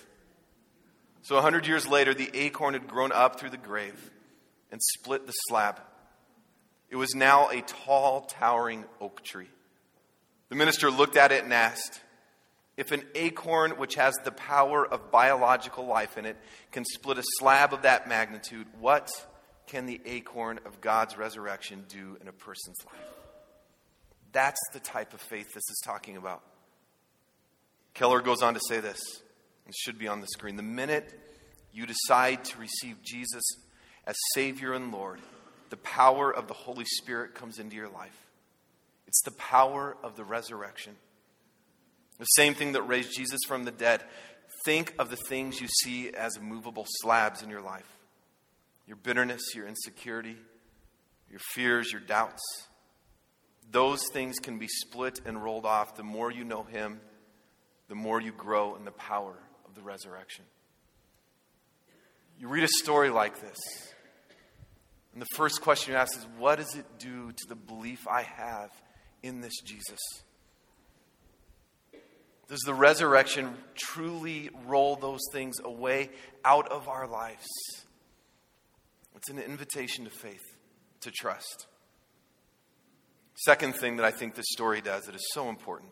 So, 1.21 1.37
a 1.37 1.41
hundred 1.41 1.67
years 1.67 1.87
later, 1.87 2.13
the 2.13 2.29
acorn 2.33 2.73
had 2.73 2.87
grown 2.87 3.11
up 3.11 3.39
through 3.39 3.49
the 3.49 3.57
grave 3.57 4.11
and 4.71 4.81
split 4.81 5.27
the 5.27 5.33
slab. 5.33 5.81
It 6.89 6.95
was 6.95 7.13
now 7.13 7.49
a 7.49 7.61
tall, 7.61 8.21
towering 8.21 8.85
oak 8.99 9.23
tree. 9.23 9.49
The 10.49 10.55
minister 10.55 10.89
looked 10.89 11.17
at 11.17 11.31
it 11.31 11.43
and 11.43 11.53
asked, 11.53 12.01
If 12.77 12.91
an 12.91 13.03
acorn, 13.13 13.71
which 13.71 13.95
has 13.95 14.15
the 14.23 14.31
power 14.31 14.85
of 14.85 15.11
biological 15.11 15.85
life 15.85 16.17
in 16.17 16.25
it, 16.25 16.37
can 16.71 16.83
split 16.85 17.19
a 17.19 17.23
slab 17.37 17.73
of 17.73 17.83
that 17.83 18.07
magnitude, 18.07 18.65
what 18.79 19.09
can 19.67 19.85
the 19.85 20.01
acorn 20.05 20.59
of 20.65 20.81
God's 20.81 21.15
resurrection 21.17 21.85
do 21.87 22.17
in 22.19 22.27
a 22.27 22.31
person's 22.31 22.77
life? 22.85 23.05
That's 24.31 24.59
the 24.73 24.79
type 24.79 25.13
of 25.13 25.21
faith 25.21 25.47
this 25.53 25.69
is 25.69 25.81
talking 25.85 26.17
about. 26.17 26.41
Keller 27.93 28.21
goes 28.21 28.41
on 28.41 28.55
to 28.55 28.59
say 28.67 28.79
this. 28.79 28.99
It 29.69 29.75
should 29.75 29.99
be 29.99 30.07
on 30.07 30.19
the 30.19 30.27
screen. 30.27 30.55
The 30.55 30.63
minute 30.63 31.13
you 31.71 31.85
decide 31.85 32.43
to 32.45 32.59
receive 32.59 33.03
Jesus 33.03 33.43
as 34.07 34.15
Savior 34.33 34.73
and 34.73 34.91
Lord, 34.91 35.19
the 35.69 35.77
power 35.77 36.33
of 36.33 36.47
the 36.47 36.55
Holy 36.55 36.85
Spirit 36.85 37.35
comes 37.35 37.59
into 37.59 37.75
your 37.75 37.87
life. 37.87 38.25
It's 39.05 39.21
the 39.21 39.31
power 39.31 39.95
of 40.03 40.15
the 40.15 40.23
resurrection. 40.23 40.95
The 42.17 42.25
same 42.25 42.55
thing 42.55 42.71
that 42.71 42.81
raised 42.81 43.15
Jesus 43.15 43.41
from 43.47 43.63
the 43.63 43.71
dead. 43.71 44.01
Think 44.65 44.95
of 44.97 45.11
the 45.11 45.15
things 45.15 45.61
you 45.61 45.67
see 45.83 46.09
as 46.09 46.39
movable 46.39 46.87
slabs 47.01 47.43
in 47.43 47.49
your 47.49 47.61
life 47.61 47.95
your 48.87 48.97
bitterness, 48.97 49.53
your 49.53 49.67
insecurity, 49.67 50.35
your 51.29 51.39
fears, 51.53 51.91
your 51.91 52.01
doubts. 52.01 52.41
Those 53.69 54.01
things 54.13 54.39
can 54.39 54.57
be 54.57 54.67
split 54.67 55.21
and 55.27 55.43
rolled 55.43 55.67
off 55.67 55.95
the 55.95 56.01
more 56.01 56.31
you 56.31 56.43
know 56.43 56.63
Him 56.63 57.01
the 57.87 57.95
more 57.95 58.21
you 58.21 58.31
grow 58.31 58.75
in 58.75 58.85
the 58.85 58.91
power 58.91 59.35
of 59.69 59.75
the 59.75 59.81
resurrection. 59.81 60.45
You 62.39 62.47
read 62.47 62.63
a 62.63 62.69
story 62.81 63.09
like 63.09 63.39
this, 63.39 63.57
and 65.13 65.21
the 65.21 65.27
first 65.35 65.61
question 65.61 65.93
you 65.93 65.97
ask 65.97 66.17
is 66.17 66.25
what 66.37 66.57
does 66.57 66.75
it 66.75 66.85
do 66.97 67.31
to 67.31 67.47
the 67.47 67.55
belief 67.55 68.07
I 68.07 68.23
have 68.23 68.71
in 69.21 69.41
this 69.41 69.59
Jesus? 69.63 69.99
Does 72.47 72.61
the 72.61 72.73
resurrection 72.73 73.55
truly 73.75 74.49
roll 74.65 74.95
those 74.95 75.19
things 75.31 75.57
away 75.63 76.09
out 76.43 76.67
of 76.71 76.87
our 76.87 77.05
lives? 77.05 77.45
It's 79.15 79.29
an 79.29 79.37
invitation 79.37 80.05
to 80.05 80.09
faith, 80.09 80.57
to 81.01 81.11
trust. 81.11 81.67
Second 83.35 83.75
thing 83.75 83.97
that 83.97 84.05
I 84.05 84.11
think 84.11 84.33
this 84.33 84.47
story 84.49 84.81
does 84.81 85.03
that 85.03 85.13
is 85.13 85.29
so 85.33 85.49
important 85.49 85.91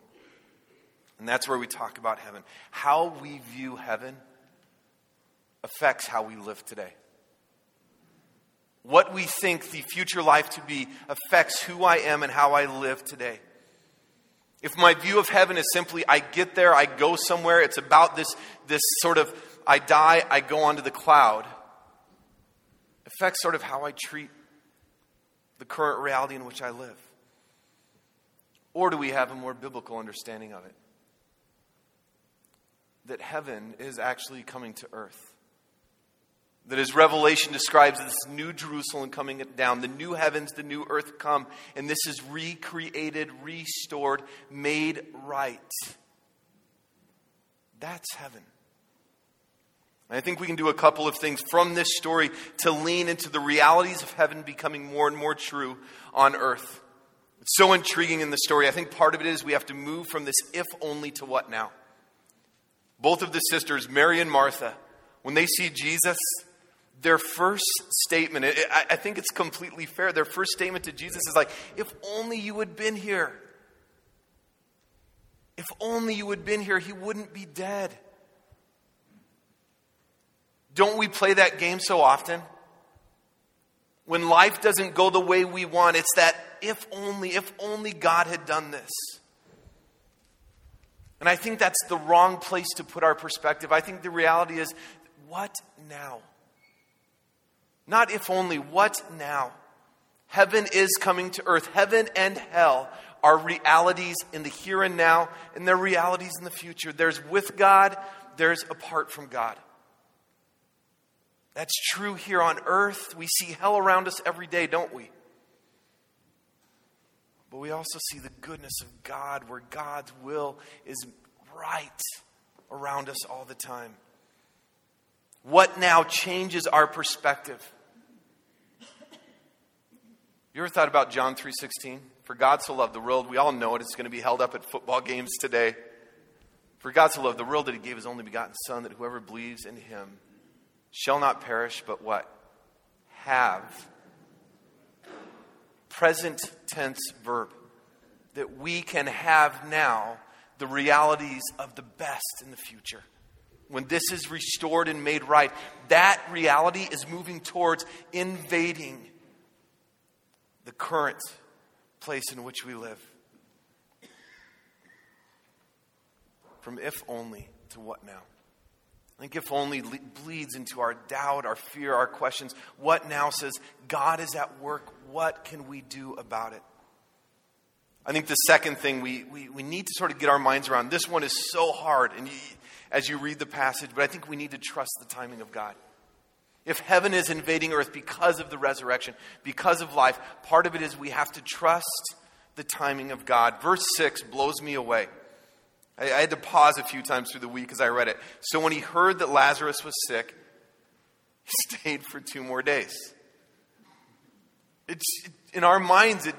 and 1.19 1.27
that's 1.27 1.47
where 1.47 1.57
we 1.57 1.67
talk 1.67 1.97
about 1.97 2.19
heaven. 2.19 2.43
How 2.71 3.15
we 3.21 3.41
view 3.53 3.75
heaven 3.75 4.15
affects 5.63 6.07
how 6.07 6.23
we 6.23 6.35
live 6.35 6.63
today. 6.65 6.93
What 8.83 9.13
we 9.13 9.23
think 9.23 9.71
the 9.71 9.81
future 9.81 10.21
life 10.21 10.49
to 10.51 10.61
be 10.61 10.87
affects 11.09 11.61
who 11.61 11.83
I 11.83 11.97
am 11.97 12.23
and 12.23 12.31
how 12.31 12.53
I 12.53 12.79
live 12.79 13.03
today. 13.03 13.39
If 14.61 14.77
my 14.77 14.93
view 14.93 15.19
of 15.19 15.29
heaven 15.29 15.57
is 15.57 15.65
simply 15.73 16.03
I 16.07 16.19
get 16.19 16.55
there, 16.55 16.73
I 16.73 16.85
go 16.85 17.15
somewhere, 17.15 17.61
it's 17.61 17.77
about 17.77 18.15
this, 18.15 18.33
this 18.67 18.81
sort 18.99 19.17
of 19.17 19.33
I 19.67 19.79
die, 19.79 20.23
I 20.29 20.39
go 20.39 20.59
onto 20.59 20.81
the 20.81 20.91
cloud, 20.91 21.45
affects 23.05 23.41
sort 23.41 23.55
of 23.55 23.61
how 23.61 23.83
I 23.83 23.91
treat 23.91 24.29
the 25.59 25.65
current 25.65 25.99
reality 25.99 26.35
in 26.35 26.45
which 26.45 26.61
I 26.61 26.69
live. 26.69 26.97
Or 28.73 28.89
do 28.89 28.97
we 28.97 29.09
have 29.09 29.31
a 29.31 29.35
more 29.35 29.53
biblical 29.53 29.97
understanding 29.97 30.53
of 30.53 30.65
it? 30.65 30.73
That 33.07 33.21
heaven 33.21 33.73
is 33.79 33.99
actually 33.99 34.43
coming 34.43 34.73
to 34.75 34.87
earth. 34.93 35.33
That 36.67 36.79
as 36.79 36.93
Revelation 36.93 37.53
describes 37.53 37.99
this 37.99 38.27
new 38.29 38.51
Jerusalem 38.51 39.09
coming 39.09 39.41
down, 39.55 39.79
the 39.79 39.87
new 39.87 40.13
heavens, 40.13 40.51
the 40.51 40.63
new 40.63 40.85
earth 40.89 41.17
come, 41.17 41.47
and 41.75 41.89
this 41.89 42.05
is 42.07 42.21
recreated, 42.23 43.29
restored, 43.41 44.21
made 44.51 45.05
right. 45.25 45.59
That's 47.79 48.13
heaven. 48.15 48.41
I 50.09 50.21
think 50.21 50.39
we 50.39 50.47
can 50.47 50.55
do 50.55 50.69
a 50.69 50.73
couple 50.73 51.07
of 51.07 51.17
things 51.17 51.41
from 51.49 51.73
this 51.73 51.97
story 51.97 52.29
to 52.59 52.71
lean 52.71 53.09
into 53.09 53.29
the 53.29 53.41
realities 53.41 54.01
of 54.01 54.11
heaven 54.13 54.41
becoming 54.41 54.85
more 54.85 55.07
and 55.07 55.17
more 55.17 55.35
true 55.35 55.77
on 56.13 56.35
earth. 56.35 56.81
It's 57.41 57.55
so 57.57 57.73
intriguing 57.73 58.21
in 58.21 58.29
the 58.29 58.37
story. 58.37 58.67
I 58.67 58.71
think 58.71 58.91
part 58.91 59.15
of 59.15 59.21
it 59.21 59.27
is 59.27 59.43
we 59.43 59.53
have 59.53 59.65
to 59.67 59.73
move 59.73 60.07
from 60.07 60.25
this 60.25 60.35
if 60.53 60.65
only 60.81 61.11
to 61.11 61.25
what 61.25 61.49
now. 61.49 61.71
Both 62.99 63.21
of 63.21 63.31
the 63.31 63.39
sisters, 63.39 63.87
Mary 63.89 64.19
and 64.19 64.29
Martha, 64.31 64.73
when 65.21 65.35
they 65.35 65.45
see 65.45 65.69
Jesus, 65.69 66.17
their 67.01 67.17
first 67.17 67.65
statement, 67.89 68.45
I 68.71 68.95
think 68.95 69.17
it's 69.17 69.29
completely 69.29 69.85
fair. 69.85 70.11
Their 70.11 70.25
first 70.25 70.51
statement 70.51 70.85
to 70.85 70.91
Jesus 70.91 71.21
is 71.27 71.35
like, 71.35 71.49
if 71.75 71.93
only 72.15 72.39
you 72.39 72.59
had 72.59 72.75
been 72.75 72.95
here. 72.95 73.31
If 75.57 75.65
only 75.79 76.13
you 76.13 76.29
had 76.29 76.45
been 76.45 76.61
here, 76.61 76.79
he 76.79 76.93
wouldn't 76.93 77.33
be 77.33 77.45
dead. 77.45 77.91
Don't 80.73 80.97
we 80.97 81.07
play 81.07 81.33
that 81.33 81.59
game 81.59 81.79
so 81.79 82.01
often? 82.01 82.41
When 84.05 84.29
life 84.29 84.61
doesn't 84.61 84.95
go 84.95 85.09
the 85.09 85.19
way 85.19 85.43
we 85.45 85.65
want, 85.65 85.97
it's 85.97 86.15
that 86.15 86.35
if 86.61 86.87
only, 86.91 87.35
if 87.35 87.51
only 87.59 87.91
God 87.91 88.27
had 88.27 88.45
done 88.45 88.71
this. 88.71 88.89
And 91.27 91.33
I 91.33 91.35
think 91.35 91.59
that's 91.59 91.83
the 91.89 91.97
wrong 91.97 92.37
place 92.37 92.69
to 92.77 92.85
put 92.85 93.03
our 93.03 93.13
perspective. 93.13 93.73
I 93.73 93.81
think 93.81 94.01
the 94.01 94.09
reality 94.09 94.59
is 94.59 94.73
what 95.27 95.53
now? 95.89 96.19
Not 97.85 98.11
if 98.11 98.29
only, 98.29 98.59
what 98.59 99.03
now? 99.17 99.51
Heaven 100.27 100.67
is 100.71 100.89
coming 101.01 101.31
to 101.31 101.43
earth. 101.45 101.67
Heaven 101.73 102.07
and 102.15 102.37
hell 102.37 102.89
are 103.21 103.37
realities 103.37 104.15
in 104.31 104.43
the 104.43 104.49
here 104.49 104.83
and 104.83 104.95
now, 104.95 105.27
and 105.53 105.67
they're 105.67 105.75
realities 105.75 106.31
in 106.37 106.45
the 106.45 106.49
future. 106.49 106.93
There's 106.93 107.21
with 107.25 107.57
God, 107.57 107.97
there's 108.37 108.63
apart 108.63 109.11
from 109.11 109.27
God. 109.27 109.57
That's 111.55 111.75
true 111.89 112.13
here 112.13 112.41
on 112.41 112.57
earth. 112.65 113.17
We 113.17 113.27
see 113.27 113.51
hell 113.59 113.77
around 113.77 114.07
us 114.07 114.21
every 114.25 114.47
day, 114.47 114.65
don't 114.65 114.93
we? 114.93 115.09
But 117.49 117.57
we 117.57 117.71
also 117.71 117.99
see 118.11 118.19
the 118.19 118.31
goodness 118.41 118.81
of 118.81 119.03
God, 119.03 119.49
where 119.49 119.61
God's 119.69 120.11
will 120.21 120.59
is 120.85 121.05
right 121.55 122.01
around 122.71 123.09
us 123.09 123.25
all 123.25 123.45
the 123.45 123.55
time. 123.55 123.95
What 125.43 125.79
now 125.79 126.03
changes 126.03 126.67
our 126.67 126.87
perspective? 126.87 127.61
You 130.53 130.63
ever 130.63 130.69
thought 130.69 130.87
about 130.87 131.11
John 131.11 131.35
3:16? 131.35 131.99
For 132.23 132.33
God 132.33 132.63
so 132.63 132.73
loved 132.73 132.93
the 132.93 132.99
world, 132.99 133.29
we 133.29 133.37
all 133.37 133.51
know 133.51 133.75
it, 133.75 133.81
it's 133.81 133.95
going 133.95 134.05
to 134.05 134.11
be 134.11 134.19
held 134.19 134.41
up 134.41 134.55
at 134.55 134.69
football 134.69 135.01
games 135.01 135.29
today. 135.39 135.75
For 136.79 136.91
God 136.91 137.11
so 137.11 137.21
loved 137.21 137.37
the 137.37 137.45
world 137.45 137.67
that 137.67 137.73
he 137.73 137.79
gave 137.79 137.95
his 137.95 138.07
only 138.07 138.23
begotten 138.23 138.55
son 138.65 138.83
that 138.83 138.93
whoever 138.93 139.19
believes 139.19 139.65
in 139.65 139.75
him 139.75 140.17
shall 140.89 141.19
not 141.19 141.41
perish 141.41 141.83
but 141.85 142.01
what? 142.01 142.27
Have 143.23 143.87
present 145.97 146.39
tense 146.67 146.99
verb 147.23 147.49
that 148.35 148.59
we 148.59 148.83
can 148.83 149.07
have 149.07 149.67
now 149.67 150.15
the 150.59 150.67
realities 150.67 151.41
of 151.57 151.73
the 151.73 151.81
best 151.81 152.43
in 152.43 152.51
the 152.51 152.57
future. 152.57 153.03
When 153.67 153.85
this 153.87 154.11
is 154.11 154.29
restored 154.29 154.89
and 154.89 155.03
made 155.03 155.23
right, 155.23 155.51
that 155.87 156.21
reality 156.31 156.87
is 156.91 157.07
moving 157.07 157.39
towards 157.39 157.83
invading 158.13 159.07
the 160.65 160.71
current 160.71 161.17
place 161.99 162.31
in 162.31 162.43
which 162.43 162.63
we 162.63 162.75
live. 162.75 163.03
From 166.61 166.77
if 166.77 167.03
only 167.07 167.49
to 167.71 167.79
what 167.79 168.05
now? 168.05 168.21
I 169.17 169.21
think 169.21 169.35
if 169.35 169.51
only 169.51 169.81
bleeds 170.23 170.55
into 170.55 170.79
our 170.79 170.93
doubt, 170.93 171.47
our 171.47 171.55
fear, 171.55 171.95
our 171.95 172.05
questions. 172.05 172.53
What 172.77 173.09
now 173.09 173.31
says, 173.31 173.53
God 173.87 174.19
is 174.19 174.35
at 174.35 174.61
work. 174.61 174.93
What 175.11 175.43
can 175.43 175.67
we 175.67 175.81
do 175.81 176.13
about 176.13 176.53
it? 176.53 176.61
I 178.05 178.13
think 178.13 178.27
the 178.27 178.35
second 178.35 178.77
thing 178.77 179.01
we, 179.01 179.25
we, 179.25 179.49
we 179.49 179.63
need 179.63 179.85
to 179.85 179.93
sort 179.97 180.11
of 180.11 180.19
get 180.19 180.29
our 180.29 180.39
minds 180.39 180.69
around 180.69 180.91
this 180.91 181.09
one 181.09 181.23
is 181.23 181.51
so 181.51 181.73
hard 181.73 182.11
and 182.17 182.27
you, 182.27 182.33
as 182.89 183.09
you 183.09 183.17
read 183.17 183.37
the 183.37 183.45
passage, 183.45 183.89
but 183.93 184.03
I 184.03 184.07
think 184.07 184.29
we 184.29 184.37
need 184.37 184.51
to 184.51 184.57
trust 184.57 184.91
the 184.99 185.05
timing 185.05 185.41
of 185.41 185.51
God. 185.51 185.75
If 186.65 186.79
heaven 186.79 187.13
is 187.13 187.29
invading 187.29 187.73
earth 187.73 187.93
because 187.93 188.39
of 188.39 188.49
the 188.49 188.57
resurrection, 188.57 189.13
because 189.43 189.81
of 189.81 189.93
life, 189.93 190.19
part 190.43 190.67
of 190.67 190.75
it 190.75 190.81
is 190.81 190.97
we 190.97 191.09
have 191.09 191.31
to 191.33 191.41
trust 191.41 192.15
the 192.55 192.63
timing 192.63 193.11
of 193.11 193.25
God. 193.25 193.61
Verse 193.61 193.85
6 193.95 194.23
blows 194.23 194.61
me 194.61 194.73
away. 194.73 195.07
I, 195.97 196.05
I 196.05 196.19
had 196.21 196.29
to 196.31 196.37
pause 196.37 196.77
a 196.77 196.83
few 196.83 197.01
times 197.01 197.31
through 197.31 197.41
the 197.41 197.47
week 197.47 197.71
as 197.71 197.81
I 197.81 197.87
read 197.87 198.07
it. 198.07 198.17
So 198.41 198.59
when 198.59 198.71
he 198.71 198.79
heard 198.79 199.19
that 199.19 199.29
Lazarus 199.29 199.83
was 199.83 199.93
sick, 200.07 200.33
he 201.43 201.75
stayed 201.75 202.03
for 202.03 202.19
two 202.19 202.43
more 202.43 202.61
days. 202.61 203.13
It's 204.87 205.05
in 205.53 205.63
our 205.63 205.79
minds, 205.79 206.31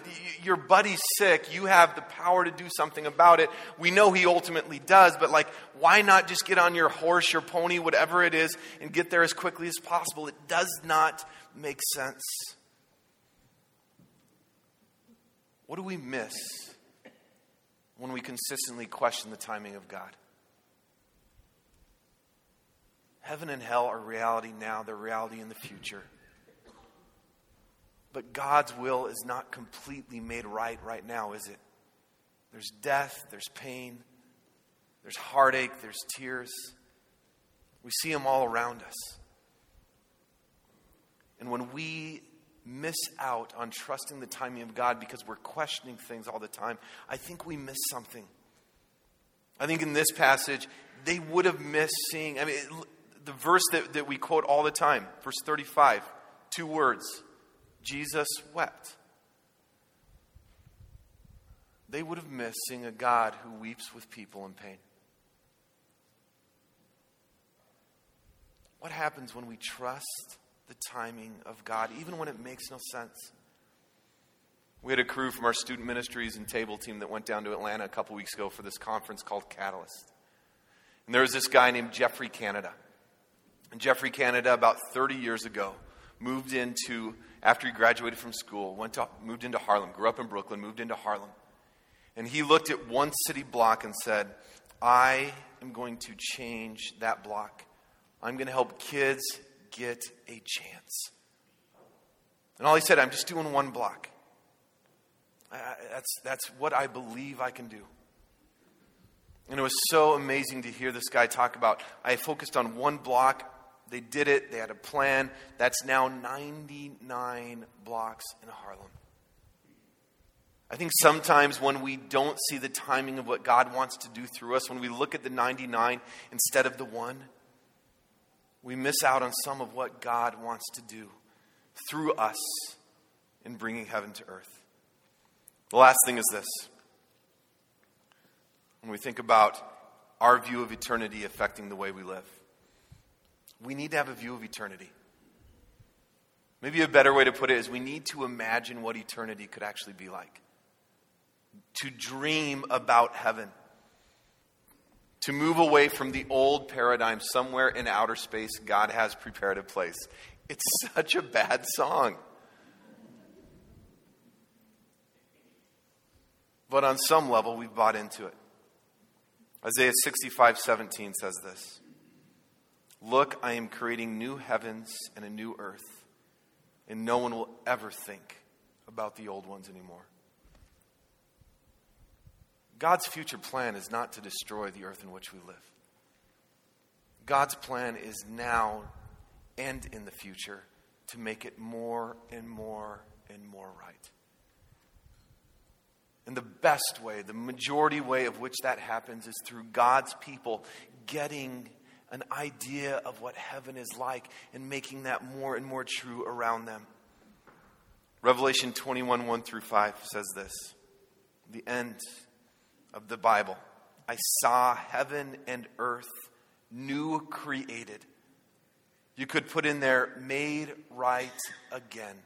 your 0.42 0.56
buddy's 0.56 1.00
sick. 1.16 1.52
You 1.52 1.66
have 1.66 1.94
the 1.94 2.02
power 2.02 2.44
to 2.44 2.50
do 2.50 2.66
something 2.76 3.04
about 3.04 3.40
it. 3.40 3.50
We 3.78 3.90
know 3.90 4.12
he 4.12 4.26
ultimately 4.26 4.78
does, 4.78 5.16
but 5.16 5.30
like, 5.30 5.48
why 5.78 6.02
not 6.02 6.28
just 6.28 6.46
get 6.46 6.58
on 6.58 6.74
your 6.74 6.88
horse, 6.88 7.32
your 7.32 7.42
pony, 7.42 7.78
whatever 7.78 8.22
it 8.22 8.34
is, 8.34 8.56
and 8.80 8.92
get 8.92 9.10
there 9.10 9.22
as 9.22 9.32
quickly 9.32 9.68
as 9.68 9.78
possible? 9.82 10.28
It 10.28 10.34
does 10.46 10.68
not 10.84 11.28
make 11.54 11.80
sense. 11.94 12.22
What 15.66 15.76
do 15.76 15.82
we 15.82 15.98
miss 15.98 16.34
when 17.98 18.12
we 18.12 18.22
consistently 18.22 18.86
question 18.86 19.30
the 19.30 19.36
timing 19.36 19.74
of 19.74 19.88
God? 19.88 20.08
Heaven 23.20 23.50
and 23.50 23.62
hell 23.62 23.84
are 23.84 23.98
reality 23.98 24.52
now, 24.58 24.82
they're 24.82 24.96
reality 24.96 25.40
in 25.40 25.50
the 25.50 25.54
future. 25.54 26.02
But 28.18 28.32
God's 28.32 28.76
will 28.76 29.06
is 29.06 29.22
not 29.24 29.52
completely 29.52 30.18
made 30.18 30.44
right 30.44 30.76
right 30.82 31.06
now, 31.06 31.34
is 31.34 31.46
it? 31.46 31.58
There's 32.50 32.68
death, 32.82 33.14
there's 33.30 33.46
pain, 33.54 34.00
there's 35.04 35.14
heartache, 35.14 35.70
there's 35.82 36.00
tears. 36.16 36.50
We 37.84 37.92
see 38.02 38.12
them 38.12 38.26
all 38.26 38.44
around 38.44 38.82
us. 38.82 39.18
And 41.38 41.48
when 41.48 41.70
we 41.70 42.22
miss 42.66 42.96
out 43.20 43.52
on 43.56 43.70
trusting 43.70 44.18
the 44.18 44.26
timing 44.26 44.62
of 44.62 44.74
God 44.74 44.98
because 44.98 45.24
we're 45.24 45.36
questioning 45.36 45.96
things 45.96 46.26
all 46.26 46.40
the 46.40 46.48
time, 46.48 46.76
I 47.08 47.18
think 47.18 47.46
we 47.46 47.56
miss 47.56 47.78
something. 47.88 48.26
I 49.60 49.66
think 49.66 49.80
in 49.80 49.92
this 49.92 50.10
passage, 50.10 50.66
they 51.04 51.20
would 51.20 51.44
have 51.44 51.60
missed 51.60 51.94
seeing, 52.10 52.40
I 52.40 52.46
mean, 52.46 52.56
the 53.24 53.32
verse 53.34 53.62
that, 53.70 53.92
that 53.92 54.08
we 54.08 54.16
quote 54.16 54.42
all 54.42 54.64
the 54.64 54.72
time, 54.72 55.06
verse 55.22 55.40
35, 55.44 56.02
two 56.50 56.66
words 56.66 57.22
Jesus 57.90 58.28
wept. 58.52 58.96
They 61.88 62.02
would 62.02 62.18
have 62.18 62.30
missed 62.30 62.58
seeing 62.68 62.84
a 62.84 62.92
God 62.92 63.34
who 63.42 63.52
weeps 63.52 63.94
with 63.94 64.10
people 64.10 64.44
in 64.44 64.52
pain. 64.52 64.76
What 68.80 68.92
happens 68.92 69.34
when 69.34 69.46
we 69.46 69.56
trust 69.56 70.38
the 70.68 70.74
timing 70.90 71.32
of 71.46 71.64
God, 71.64 71.90
even 71.98 72.18
when 72.18 72.28
it 72.28 72.38
makes 72.38 72.70
no 72.70 72.78
sense. 72.92 73.32
We 74.82 74.92
had 74.92 75.00
a 75.00 75.04
crew 75.04 75.30
from 75.30 75.46
our 75.46 75.54
student 75.54 75.86
ministries 75.86 76.36
and 76.36 76.46
table 76.46 76.76
team 76.76 77.00
that 77.00 77.10
went 77.10 77.26
down 77.26 77.44
to 77.44 77.52
Atlanta 77.52 77.84
a 77.84 77.88
couple 77.88 78.14
weeks 78.14 78.34
ago 78.34 78.48
for 78.50 78.62
this 78.62 78.78
conference 78.78 79.22
called 79.22 79.48
Catalyst. 79.48 80.12
And 81.06 81.14
there 81.14 81.22
was 81.22 81.32
this 81.32 81.48
guy 81.48 81.70
named 81.70 81.92
Geoffrey 81.92 82.28
Canada. 82.28 82.72
And 83.72 83.80
Geoffrey 83.80 84.10
Canada, 84.10 84.52
about 84.52 84.76
30 84.92 85.16
years 85.16 85.44
ago, 85.44 85.74
moved 86.20 86.52
into, 86.52 87.14
after 87.42 87.66
he 87.66 87.72
graduated 87.72 88.18
from 88.18 88.32
school, 88.32 88.74
went 88.74 88.94
to, 88.94 89.08
moved 89.24 89.44
into 89.44 89.58
Harlem, 89.58 89.90
grew 89.92 90.08
up 90.08 90.18
in 90.18 90.26
Brooklyn, 90.26 90.60
moved 90.60 90.80
into 90.80 90.94
Harlem. 90.94 91.30
And 92.16 92.26
he 92.26 92.42
looked 92.42 92.70
at 92.70 92.88
one 92.88 93.12
city 93.26 93.44
block 93.44 93.84
and 93.84 93.94
said, 94.04 94.28
I 94.82 95.32
am 95.62 95.72
going 95.72 95.98
to 95.98 96.14
change 96.18 96.94
that 97.00 97.22
block. 97.22 97.64
I'm 98.22 98.36
going 98.36 98.46
to 98.46 98.52
help 98.52 98.78
kids 98.80 99.22
get 99.70 100.02
a 100.28 100.42
chance. 100.44 101.10
And 102.58 102.66
all 102.66 102.74
he 102.74 102.80
said, 102.80 102.98
I'm 102.98 103.10
just 103.10 103.28
doing 103.28 103.52
one 103.52 103.70
block. 103.70 104.08
That's, 105.50 106.20
that's 106.24 106.46
what 106.58 106.74
I 106.74 106.88
believe 106.88 107.40
I 107.40 107.50
can 107.50 107.68
do. 107.68 107.82
And 109.48 109.58
it 109.58 109.62
was 109.62 109.74
so 109.90 110.12
amazing 110.12 110.62
to 110.62 110.68
hear 110.68 110.92
this 110.92 111.08
guy 111.08 111.26
talk 111.26 111.56
about. 111.56 111.82
I 112.04 112.16
focused 112.16 112.56
on 112.56 112.76
one 112.76 112.98
block. 112.98 113.54
They 113.90 114.00
did 114.00 114.28
it. 114.28 114.50
They 114.50 114.58
had 114.58 114.70
a 114.70 114.74
plan. 114.74 115.30
That's 115.56 115.84
now 115.84 116.08
99 116.08 117.64
blocks 117.84 118.24
in 118.42 118.48
Harlem. 118.48 118.90
I 120.70 120.76
think 120.76 120.92
sometimes 121.00 121.60
when 121.60 121.80
we 121.80 121.96
don't 121.96 122.36
see 122.50 122.58
the 122.58 122.68
timing 122.68 123.18
of 123.18 123.26
what 123.26 123.42
God 123.42 123.74
wants 123.74 123.96
to 123.98 124.08
do 124.10 124.26
through 124.26 124.56
us, 124.56 124.68
when 124.68 124.80
we 124.80 124.88
look 124.88 125.14
at 125.14 125.22
the 125.22 125.30
99 125.30 126.00
instead 126.30 126.66
of 126.66 126.76
the 126.76 126.84
one, 126.84 127.18
we 128.62 128.76
miss 128.76 129.02
out 129.02 129.22
on 129.22 129.32
some 129.44 129.62
of 129.62 129.72
what 129.72 130.02
God 130.02 130.42
wants 130.42 130.66
to 130.74 130.82
do 130.82 131.08
through 131.88 132.12
us 132.14 132.36
in 133.46 133.54
bringing 133.54 133.86
heaven 133.86 134.12
to 134.12 134.24
earth. 134.28 134.60
The 135.70 135.78
last 135.78 135.98
thing 136.04 136.18
is 136.18 136.26
this. 136.30 136.46
When 138.82 138.90
we 138.90 138.98
think 138.98 139.18
about 139.18 139.60
our 140.20 140.38
view 140.38 140.62
of 140.62 140.70
eternity 140.70 141.24
affecting 141.24 141.70
the 141.70 141.76
way 141.76 141.92
we 141.92 142.02
live, 142.02 142.24
we 143.64 143.74
need 143.74 143.90
to 143.92 143.96
have 143.96 144.08
a 144.08 144.14
view 144.14 144.34
of 144.34 144.42
eternity. 144.42 144.90
Maybe 146.60 146.82
a 146.82 146.88
better 146.88 147.14
way 147.14 147.24
to 147.24 147.32
put 147.32 147.50
it 147.50 147.58
is 147.58 147.70
we 147.70 147.80
need 147.80 148.06
to 148.06 148.24
imagine 148.24 148.82
what 148.82 148.96
eternity 148.96 149.46
could 149.46 149.62
actually 149.62 149.92
be 149.92 150.08
like. 150.08 150.40
To 151.82 151.90
dream 151.90 152.64
about 152.70 153.14
heaven 153.14 153.50
to 155.22 155.32
move 155.32 155.58
away 155.58 155.88
from 155.88 156.12
the 156.12 156.24
old 156.30 156.68
paradigm 156.68 157.20
somewhere 157.20 157.68
in 157.68 157.86
outer 157.86 158.16
space, 158.16 158.50
God 158.64 158.90
has 158.90 159.14
prepared 159.14 159.58
a 159.58 159.62
place. 159.62 159.96
It's 160.48 160.64
such 160.94 161.14
a 161.14 161.22
bad 161.22 161.64
song. 161.74 162.16
But 166.70 166.84
on 166.84 166.98
some 166.98 167.30
level, 167.30 167.56
we've 167.56 167.74
bought 167.74 167.96
into 167.96 168.26
it. 168.26 168.34
Isaiah 169.64 169.92
65 170.04 170.58
17 170.58 171.14
says 171.14 171.34
this 171.42 171.80
Look, 173.00 173.38
I 173.42 173.52
am 173.52 173.68
creating 173.68 174.18
new 174.18 174.36
heavens 174.36 174.88
and 175.16 175.24
a 175.24 175.30
new 175.30 175.54
earth, 175.58 176.04
and 176.88 177.04
no 177.04 177.18
one 177.18 177.34
will 177.34 177.50
ever 177.66 177.90
think 177.90 178.36
about 178.88 179.16
the 179.16 179.28
old 179.28 179.46
ones 179.46 179.68
anymore. 179.68 180.06
God's 182.78 183.06
future 183.06 183.38
plan 183.38 183.74
is 183.74 183.90
not 183.90 184.12
to 184.14 184.20
destroy 184.20 184.70
the 184.70 184.84
earth 184.84 185.02
in 185.02 185.10
which 185.10 185.32
we 185.32 185.40
live. 185.46 185.56
God's 187.26 187.54
plan 187.54 187.96
is 187.96 188.24
now 188.28 188.82
and 189.56 189.86
in 189.92 190.04
the 190.04 190.10
future 190.10 190.62
to 191.08 191.18
make 191.18 191.44
it 191.44 191.58
more 191.58 192.16
and 192.30 192.48
more 192.48 193.00
and 193.28 193.46
more 193.46 193.70
right. 193.80 194.10
And 196.26 196.36
the 196.36 196.42
best 196.42 197.00
way, 197.02 197.22
the 197.22 197.32
majority 197.32 198.00
way 198.00 198.26
of 198.26 198.38
which 198.38 198.54
that 198.62 198.78
happens 198.78 199.26
is 199.26 199.34
through 199.46 199.64
God's 199.72 200.14
people 200.20 200.64
getting 201.06 201.68
an 202.10 202.22
idea 202.32 202.96
of 202.96 203.20
what 203.20 203.34
heaven 203.36 203.76
is 203.76 203.88
like 203.98 204.28
and 204.54 204.68
making 204.68 205.04
that 205.04 205.24
more 205.36 205.56
and 205.56 205.64
more 205.64 205.84
true 205.84 206.24
around 206.24 206.64
them. 206.64 206.86
Revelation 208.22 208.72
21 208.72 209.26
1 209.26 209.42
through 209.42 209.60
5 209.60 209.94
says 210.12 210.26
this 210.34 210.52
The 211.50 211.62
end 211.66 211.96
of 212.94 213.08
the 213.08 213.16
Bible. 213.16 213.56
I 214.08 214.16
saw 214.40 214.74
heaven 214.74 215.36
and 215.46 215.66
earth 215.78 216.08
new 216.70 217.20
created. 217.20 218.04
You 219.16 219.26
could 219.26 219.48
put 219.48 219.66
in 219.66 219.80
there, 219.80 220.16
made 220.20 220.72
right 220.90 221.30
again. 221.70 222.16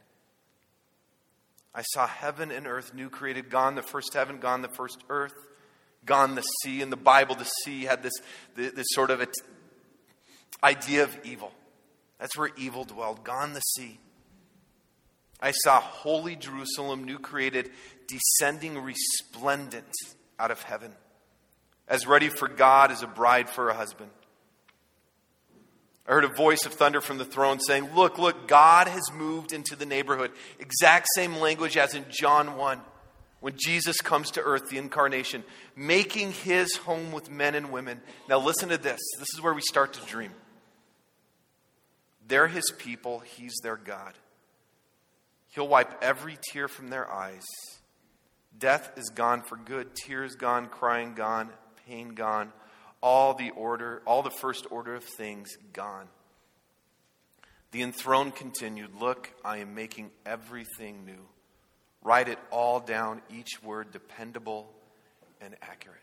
I 1.75 1.81
saw 1.81 2.05
heaven 2.05 2.51
and 2.51 2.67
earth 2.67 2.93
new 2.93 3.09
created, 3.09 3.49
gone 3.49 3.75
the 3.75 3.81
first 3.81 4.13
heaven, 4.13 4.37
gone 4.39 4.61
the 4.61 4.69
first 4.69 5.03
earth, 5.09 5.33
gone 6.05 6.35
the 6.35 6.43
sea. 6.61 6.81
In 6.81 6.91
the 6.91 6.95
Bible, 6.95 7.35
the 7.35 7.49
sea 7.63 7.83
had 7.83 8.03
this, 8.03 8.13
this 8.55 8.85
sort 8.91 9.09
of 9.09 9.21
idea 10.63 11.03
of 11.03 11.17
evil. 11.23 11.51
That's 12.19 12.37
where 12.37 12.51
evil 12.57 12.85
dwelled, 12.85 13.23
gone 13.23 13.53
the 13.53 13.59
sea. 13.59 13.99
I 15.41 15.51
saw 15.51 15.81
holy 15.81 16.37
Jerusalem, 16.37 17.03
new 17.03 17.19
created, 17.19 17.69
descending 18.07 18.81
resplendent 18.81 19.91
out 20.39 20.51
of 20.51 20.63
heaven, 20.63 20.93
as 21.87 22.07
ready 22.07 22.29
for 22.29 22.47
God 22.47 22.91
as 22.91 23.03
a 23.03 23.07
bride 23.07 23.49
for 23.49 23.69
a 23.69 23.73
husband. 23.73 24.09
I 26.07 26.13
heard 26.13 26.23
a 26.23 26.29
voice 26.29 26.65
of 26.65 26.73
thunder 26.73 27.01
from 27.01 27.17
the 27.17 27.25
throne 27.25 27.59
saying, 27.59 27.93
Look, 27.93 28.17
look, 28.17 28.47
God 28.47 28.87
has 28.87 29.03
moved 29.13 29.53
into 29.53 29.75
the 29.75 29.85
neighborhood. 29.85 30.31
Exact 30.59 31.07
same 31.15 31.35
language 31.35 31.77
as 31.77 31.93
in 31.93 32.05
John 32.09 32.57
1, 32.57 32.79
when 33.39 33.53
Jesus 33.57 34.01
comes 34.01 34.31
to 34.31 34.41
earth, 34.41 34.69
the 34.69 34.77
incarnation, 34.77 35.43
making 35.75 36.31
his 36.31 36.75
home 36.75 37.11
with 37.11 37.29
men 37.29 37.55
and 37.55 37.71
women. 37.71 38.01
Now, 38.29 38.39
listen 38.39 38.69
to 38.69 38.77
this. 38.77 38.99
This 39.19 39.29
is 39.33 39.41
where 39.41 39.53
we 39.53 39.61
start 39.61 39.93
to 39.93 40.05
dream. 40.05 40.31
They're 42.27 42.47
his 42.47 42.71
people, 42.77 43.19
he's 43.19 43.53
their 43.63 43.77
God. 43.77 44.13
He'll 45.49 45.67
wipe 45.67 46.01
every 46.01 46.37
tear 46.51 46.67
from 46.67 46.89
their 46.89 47.11
eyes. 47.11 47.43
Death 48.57 48.91
is 48.97 49.09
gone 49.09 49.41
for 49.41 49.55
good, 49.55 49.95
tears 49.95 50.35
gone, 50.35 50.67
crying 50.67 51.13
gone, 51.13 51.49
pain 51.87 52.09
gone, 52.09 52.51
all 53.01 53.33
the 53.33 53.51
order, 53.51 54.01
all 54.05 54.23
the 54.23 54.31
first 54.31 54.65
order 54.71 54.95
of 54.95 55.03
things 55.03 55.49
gone. 55.73 56.07
The 57.71 57.81
enthroned 57.81 58.35
continued, 58.35 58.95
Look, 58.99 59.31
I 59.43 59.57
am 59.57 59.75
making 59.75 60.11
everything 60.25 61.05
new. 61.05 61.27
Write 62.03 62.29
it 62.29 62.39
all 62.51 62.79
down, 62.79 63.21
each 63.29 63.61
word 63.63 63.91
dependable 63.91 64.69
and 65.41 65.55
accurate. 65.61 65.99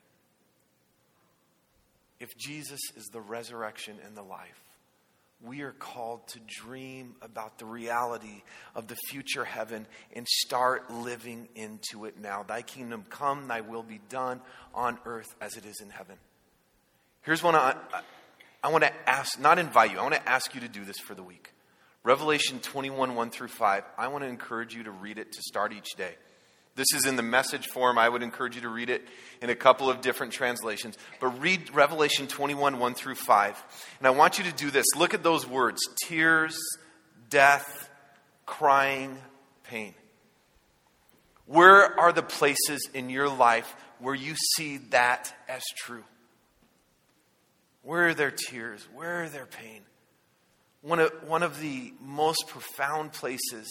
If 2.18 2.36
Jesus 2.36 2.80
is 2.96 3.06
the 3.06 3.20
resurrection 3.20 3.96
and 4.04 4.16
the 4.16 4.22
life, 4.22 4.60
we 5.42 5.62
are 5.62 5.72
called 5.72 6.26
to 6.28 6.40
dream 6.46 7.14
about 7.22 7.58
the 7.58 7.64
reality 7.64 8.42
of 8.74 8.88
the 8.88 8.96
future 9.08 9.44
heaven 9.44 9.86
and 10.14 10.26
start 10.28 10.90
living 10.90 11.48
into 11.54 12.04
it 12.04 12.18
now. 12.18 12.42
Thy 12.42 12.62
kingdom 12.62 13.04
come, 13.08 13.48
thy 13.48 13.62
will 13.62 13.82
be 13.82 14.00
done 14.08 14.40
on 14.74 14.98
earth 15.06 15.34
as 15.40 15.56
it 15.56 15.64
is 15.64 15.80
in 15.80 15.90
heaven. 15.90 16.16
Here's 17.22 17.42
one 17.42 17.54
I, 17.54 17.74
I, 17.92 18.02
I 18.62 18.68
want 18.68 18.84
to 18.84 18.92
ask, 19.08 19.40
not 19.40 19.58
invite 19.58 19.92
you, 19.92 19.98
I 19.98 20.02
want 20.02 20.14
to 20.14 20.28
ask 20.28 20.54
you 20.54 20.60
to 20.60 20.68
do 20.68 20.84
this 20.84 20.98
for 20.98 21.14
the 21.14 21.22
week. 21.22 21.52
Revelation 22.02 22.60
21, 22.60 23.14
1 23.14 23.30
through 23.30 23.48
5. 23.48 23.84
I 23.98 24.08
want 24.08 24.24
to 24.24 24.28
encourage 24.28 24.74
you 24.74 24.84
to 24.84 24.90
read 24.90 25.18
it 25.18 25.32
to 25.32 25.42
start 25.42 25.72
each 25.72 25.96
day. 25.96 26.14
This 26.76 26.86
is 26.94 27.06
in 27.06 27.16
the 27.16 27.22
message 27.22 27.66
form. 27.66 27.98
I 27.98 28.08
would 28.08 28.22
encourage 28.22 28.54
you 28.54 28.62
to 28.62 28.68
read 28.68 28.90
it 28.90 29.06
in 29.42 29.50
a 29.50 29.54
couple 29.54 29.90
of 29.90 30.00
different 30.00 30.32
translations. 30.32 30.96
But 31.20 31.40
read 31.40 31.74
Revelation 31.74 32.26
21, 32.26 32.78
1 32.78 32.94
through 32.94 33.16
5. 33.16 33.64
And 33.98 34.06
I 34.06 34.10
want 34.10 34.38
you 34.38 34.44
to 34.44 34.52
do 34.52 34.70
this. 34.70 34.86
Look 34.96 35.14
at 35.14 35.22
those 35.22 35.46
words 35.46 35.80
tears, 36.04 36.58
death, 37.28 37.90
crying, 38.46 39.18
pain. 39.64 39.94
Where 41.46 41.98
are 41.98 42.12
the 42.12 42.22
places 42.22 42.88
in 42.94 43.10
your 43.10 43.28
life 43.28 43.74
where 43.98 44.14
you 44.14 44.36
see 44.56 44.78
that 44.90 45.34
as 45.48 45.62
true? 45.76 46.04
Where 47.82 48.08
are 48.08 48.14
their 48.14 48.30
tears? 48.30 48.86
Where 48.94 49.24
are 49.24 49.28
their 49.28 49.46
pain? 49.46 49.80
One 50.82 51.00
of, 51.00 51.10
one 51.26 51.42
of 51.42 51.60
the 51.60 51.92
most 52.00 52.46
profound 52.46 53.12
places 53.12 53.68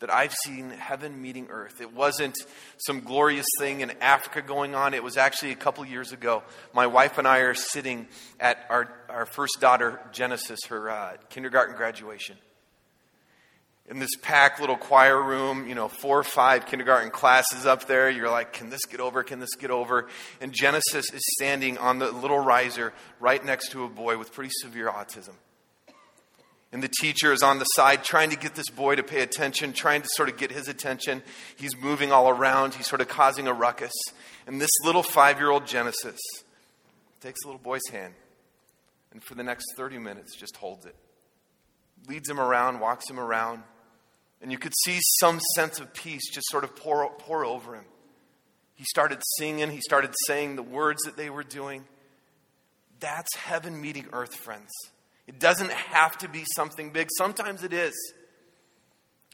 that 0.00 0.12
I've 0.12 0.34
seen 0.44 0.70
heaven 0.70 1.20
meeting 1.22 1.48
earth. 1.50 1.80
It 1.80 1.92
wasn't 1.94 2.36
some 2.76 3.00
glorious 3.00 3.46
thing 3.58 3.80
in 3.80 3.92
Africa 4.02 4.42
going 4.42 4.74
on. 4.74 4.92
It 4.92 5.02
was 5.02 5.16
actually 5.16 5.52
a 5.52 5.56
couple 5.56 5.84
years 5.86 6.12
ago. 6.12 6.42
My 6.74 6.86
wife 6.86 7.18
and 7.18 7.26
I 7.26 7.38
are 7.38 7.54
sitting 7.54 8.06
at 8.38 8.58
our, 8.68 8.92
our 9.08 9.26
first 9.26 9.58
daughter, 9.60 10.00
Genesis, 10.12 10.60
her 10.68 10.90
uh, 10.90 11.16
kindergarten 11.30 11.76
graduation. 11.76 12.36
In 13.88 14.00
this 14.00 14.16
packed 14.20 14.60
little 14.60 14.76
choir 14.76 15.22
room, 15.22 15.68
you 15.68 15.76
know, 15.76 15.88
four 15.88 16.18
or 16.18 16.24
five 16.24 16.66
kindergarten 16.66 17.10
classes 17.10 17.66
up 17.66 17.86
there. 17.86 18.10
You're 18.10 18.28
like, 18.28 18.52
can 18.52 18.68
this 18.68 18.84
get 18.84 18.98
over? 18.98 19.22
Can 19.22 19.38
this 19.38 19.54
get 19.54 19.70
over? 19.70 20.08
And 20.40 20.52
Genesis 20.52 21.12
is 21.12 21.22
standing 21.38 21.78
on 21.78 22.00
the 22.00 22.10
little 22.10 22.40
riser 22.40 22.92
right 23.20 23.42
next 23.42 23.70
to 23.70 23.84
a 23.84 23.88
boy 23.88 24.18
with 24.18 24.32
pretty 24.32 24.50
severe 24.60 24.88
autism. 24.90 25.34
And 26.72 26.82
the 26.82 26.90
teacher 27.00 27.32
is 27.32 27.42
on 27.42 27.58
the 27.58 27.64
side 27.64 28.04
trying 28.04 28.30
to 28.30 28.36
get 28.36 28.54
this 28.54 28.68
boy 28.68 28.96
to 28.96 29.02
pay 29.02 29.20
attention, 29.22 29.72
trying 29.72 30.02
to 30.02 30.08
sort 30.12 30.28
of 30.28 30.36
get 30.36 30.50
his 30.50 30.68
attention. 30.68 31.22
He's 31.56 31.76
moving 31.76 32.12
all 32.12 32.28
around, 32.28 32.74
he's 32.74 32.86
sort 32.86 33.00
of 33.00 33.08
causing 33.08 33.46
a 33.46 33.52
ruckus. 33.52 33.92
And 34.46 34.60
this 34.60 34.70
little 34.84 35.02
five 35.02 35.38
year 35.38 35.50
old 35.50 35.66
Genesis 35.66 36.18
takes 37.20 37.40
the 37.42 37.48
little 37.48 37.62
boy's 37.62 37.86
hand 37.90 38.14
and 39.16 39.24
for 39.24 39.34
the 39.34 39.42
next 39.42 39.64
30 39.78 39.98
minutes 39.98 40.36
just 40.36 40.58
holds 40.58 40.84
it. 40.84 40.94
Leads 42.06 42.28
him 42.28 42.38
around, 42.38 42.80
walks 42.80 43.08
him 43.08 43.18
around. 43.18 43.62
And 44.42 44.52
you 44.52 44.58
could 44.58 44.74
see 44.84 44.98
some 45.20 45.40
sense 45.54 45.80
of 45.80 45.94
peace 45.94 46.30
just 46.30 46.46
sort 46.50 46.64
of 46.64 46.76
pour, 46.76 47.08
pour 47.20 47.42
over 47.42 47.74
him. 47.76 47.86
He 48.74 48.84
started 48.84 49.22
singing, 49.38 49.70
he 49.70 49.80
started 49.80 50.14
saying 50.26 50.56
the 50.56 50.62
words 50.62 51.02
that 51.04 51.16
they 51.16 51.30
were 51.30 51.42
doing. 51.42 51.86
That's 53.00 53.34
heaven 53.36 53.80
meeting 53.80 54.06
earth, 54.12 54.34
friends. 54.34 54.70
It 55.26 55.40
doesn't 55.40 55.72
have 55.72 56.16
to 56.18 56.28
be 56.28 56.44
something 56.54 56.90
big. 56.90 57.08
Sometimes 57.16 57.64
it 57.64 57.72
is. 57.72 57.94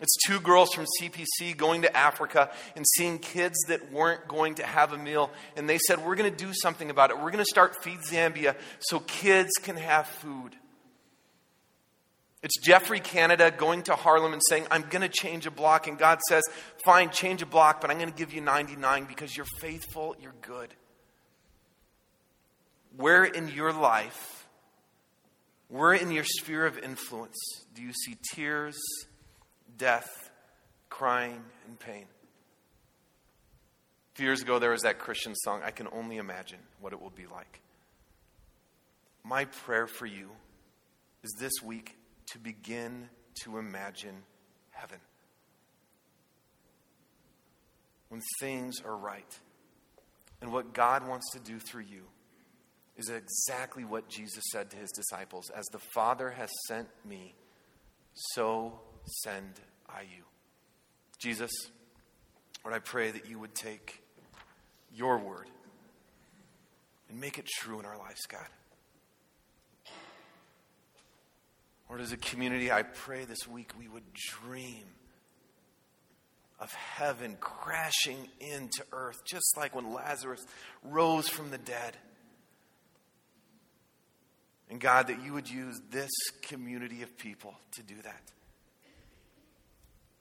It's 0.00 0.16
two 0.26 0.40
girls 0.40 0.72
from 0.72 0.87
CPC 1.00 1.57
going 1.57 1.83
to 1.83 1.96
Africa 1.96 2.50
and 2.74 2.85
seeing 2.96 3.18
kids 3.18 3.57
that 3.68 3.92
weren't 3.92 4.26
going 4.26 4.57
to 4.57 4.64
have 4.64 4.92
a 4.92 4.98
meal. 4.98 5.31
And 5.57 5.68
they 5.68 5.78
said, 5.78 6.05
We're 6.05 6.16
going 6.16 6.31
to 6.31 6.44
do 6.44 6.52
something 6.55 6.90
about 6.90 7.11
it. 7.11 7.16
We're 7.16 7.31
going 7.31 7.38
to 7.38 7.44
start 7.44 7.83
Feed 7.85 7.98
Zambia 8.11 8.57
so 8.81 9.00
kids 9.00 9.50
can 9.62 9.76
have 9.76 10.07
food. 10.07 10.57
It's 12.42 12.59
Geoffrey 12.61 12.98
Canada 12.98 13.52
going 13.57 13.83
to 13.85 13.94
Harlem 13.94 14.33
and 14.33 14.42
saying, 14.48 14.66
I'm 14.72 14.83
going 14.83 15.02
to 15.02 15.09
change 15.09 15.46
a 15.46 15.52
block. 15.52 15.87
And 15.87 15.96
God 15.96 16.18
says, 16.28 16.42
Fine, 16.85 17.11
change 17.11 17.42
a 17.42 17.46
block, 17.46 17.81
but 17.81 17.90
I'm 17.90 17.98
going 17.98 18.11
to 18.11 18.18
give 18.18 18.33
you 18.33 18.40
99 18.40 19.05
because 19.05 19.37
you're 19.37 19.46
faithful, 19.61 20.16
you're 20.20 20.35
good. 20.40 20.74
Where 22.96 23.24
in 23.24 23.48
your 23.48 23.72
life 23.72 24.41
where 25.72 25.94
in 25.94 26.11
your 26.11 26.24
sphere 26.24 26.66
of 26.66 26.76
influence 26.76 27.38
do 27.74 27.80
you 27.80 27.94
see 27.94 28.14
tears, 28.35 28.78
death, 29.78 30.30
crying, 30.90 31.42
and 31.66 31.78
pain? 31.78 32.04
A 34.12 34.16
few 34.16 34.26
years 34.26 34.42
ago, 34.42 34.58
there 34.58 34.72
was 34.72 34.82
that 34.82 34.98
Christian 34.98 35.35
song, 35.35 35.62
I 35.64 35.70
Can 35.70 35.88
Only 35.90 36.18
Imagine 36.18 36.58
What 36.78 36.92
It 36.92 37.00
Will 37.00 37.08
Be 37.08 37.24
Like. 37.26 37.62
My 39.24 39.46
prayer 39.46 39.87
for 39.87 40.04
you 40.04 40.28
is 41.22 41.35
this 41.40 41.52
week 41.64 41.96
to 42.32 42.38
begin 42.38 43.08
to 43.44 43.56
imagine 43.56 44.24
heaven. 44.72 44.98
When 48.11 48.20
things 48.40 48.82
are 48.85 48.96
right 48.96 49.38
and 50.42 50.52
what 50.52 50.74
God 50.74 51.08
wants 51.08 51.32
to 51.32 51.38
do 51.38 51.58
through 51.58 51.85
you 51.85 52.02
is 52.96 53.09
exactly 53.09 53.85
what 53.85 54.09
Jesus 54.09 54.44
said 54.52 54.70
to 54.70 54.76
his 54.76 54.90
disciples 54.90 55.50
As 55.50 55.64
the 55.66 55.78
Father 55.78 56.31
has 56.31 56.50
sent 56.68 56.88
me, 57.05 57.35
so 58.14 58.81
send 59.07 59.61
I 59.88 60.02
you. 60.02 60.24
Jesus, 61.18 61.50
Lord, 62.64 62.74
I 62.74 62.81
pray 62.81 63.11
that 63.11 63.28
you 63.28 63.38
would 63.38 63.55
take 63.55 64.02
your 64.94 65.18
word 65.18 65.46
and 67.09 67.20
make 67.20 67.38
it 67.38 67.46
true 67.46 67.78
in 67.78 67.87
our 67.87 67.96
lives, 67.96 68.20
God. 68.28 68.46
Lord, 71.88 72.00
as 72.00 72.12
a 72.12 72.16
community, 72.16 72.72
I 72.72 72.83
pray 72.83 73.24
this 73.24 73.46
week 73.46 73.72
we 73.78 73.87
would 73.87 74.14
dream 74.14 74.85
of 76.59 76.72
heaven 76.72 77.37
crashing 77.40 78.28
into 78.40 78.85
earth, 78.92 79.20
just 79.26 79.57
like 79.57 79.74
when 79.74 79.92
Lazarus 79.92 80.44
rose 80.83 81.28
from 81.28 81.50
the 81.50 81.59
dead. 81.59 81.96
And 84.72 84.80
God, 84.80 85.08
that 85.08 85.22
you 85.22 85.35
would 85.35 85.50
use 85.50 85.78
this 85.90 86.11
community 86.40 87.02
of 87.02 87.18
people 87.18 87.54
to 87.72 87.82
do 87.82 87.94
that. 88.04 88.22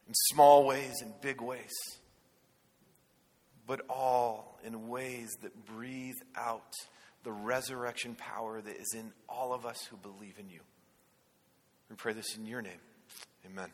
In 0.10 0.14
small 0.14 0.66
ways 0.66 0.96
and 1.02 1.14
big 1.22 1.40
ways, 1.40 1.72
but 3.66 3.80
all 3.90 4.60
in 4.66 4.90
ways 4.90 5.30
that 5.42 5.66
breathe 5.66 6.18
out 6.36 6.74
the 7.24 7.32
resurrection 7.32 8.14
power 8.16 8.60
that 8.60 8.76
is 8.76 8.94
in 8.94 9.14
all 9.30 9.54
of 9.54 9.66
us 9.66 9.86
who 9.90 9.96
believe 9.96 10.38
in 10.38 10.50
you. 10.50 10.60
We 11.90 11.96
pray 11.96 12.12
this 12.12 12.36
in 12.36 12.46
your 12.46 12.62
name. 12.62 12.82
Amen. 13.46 13.70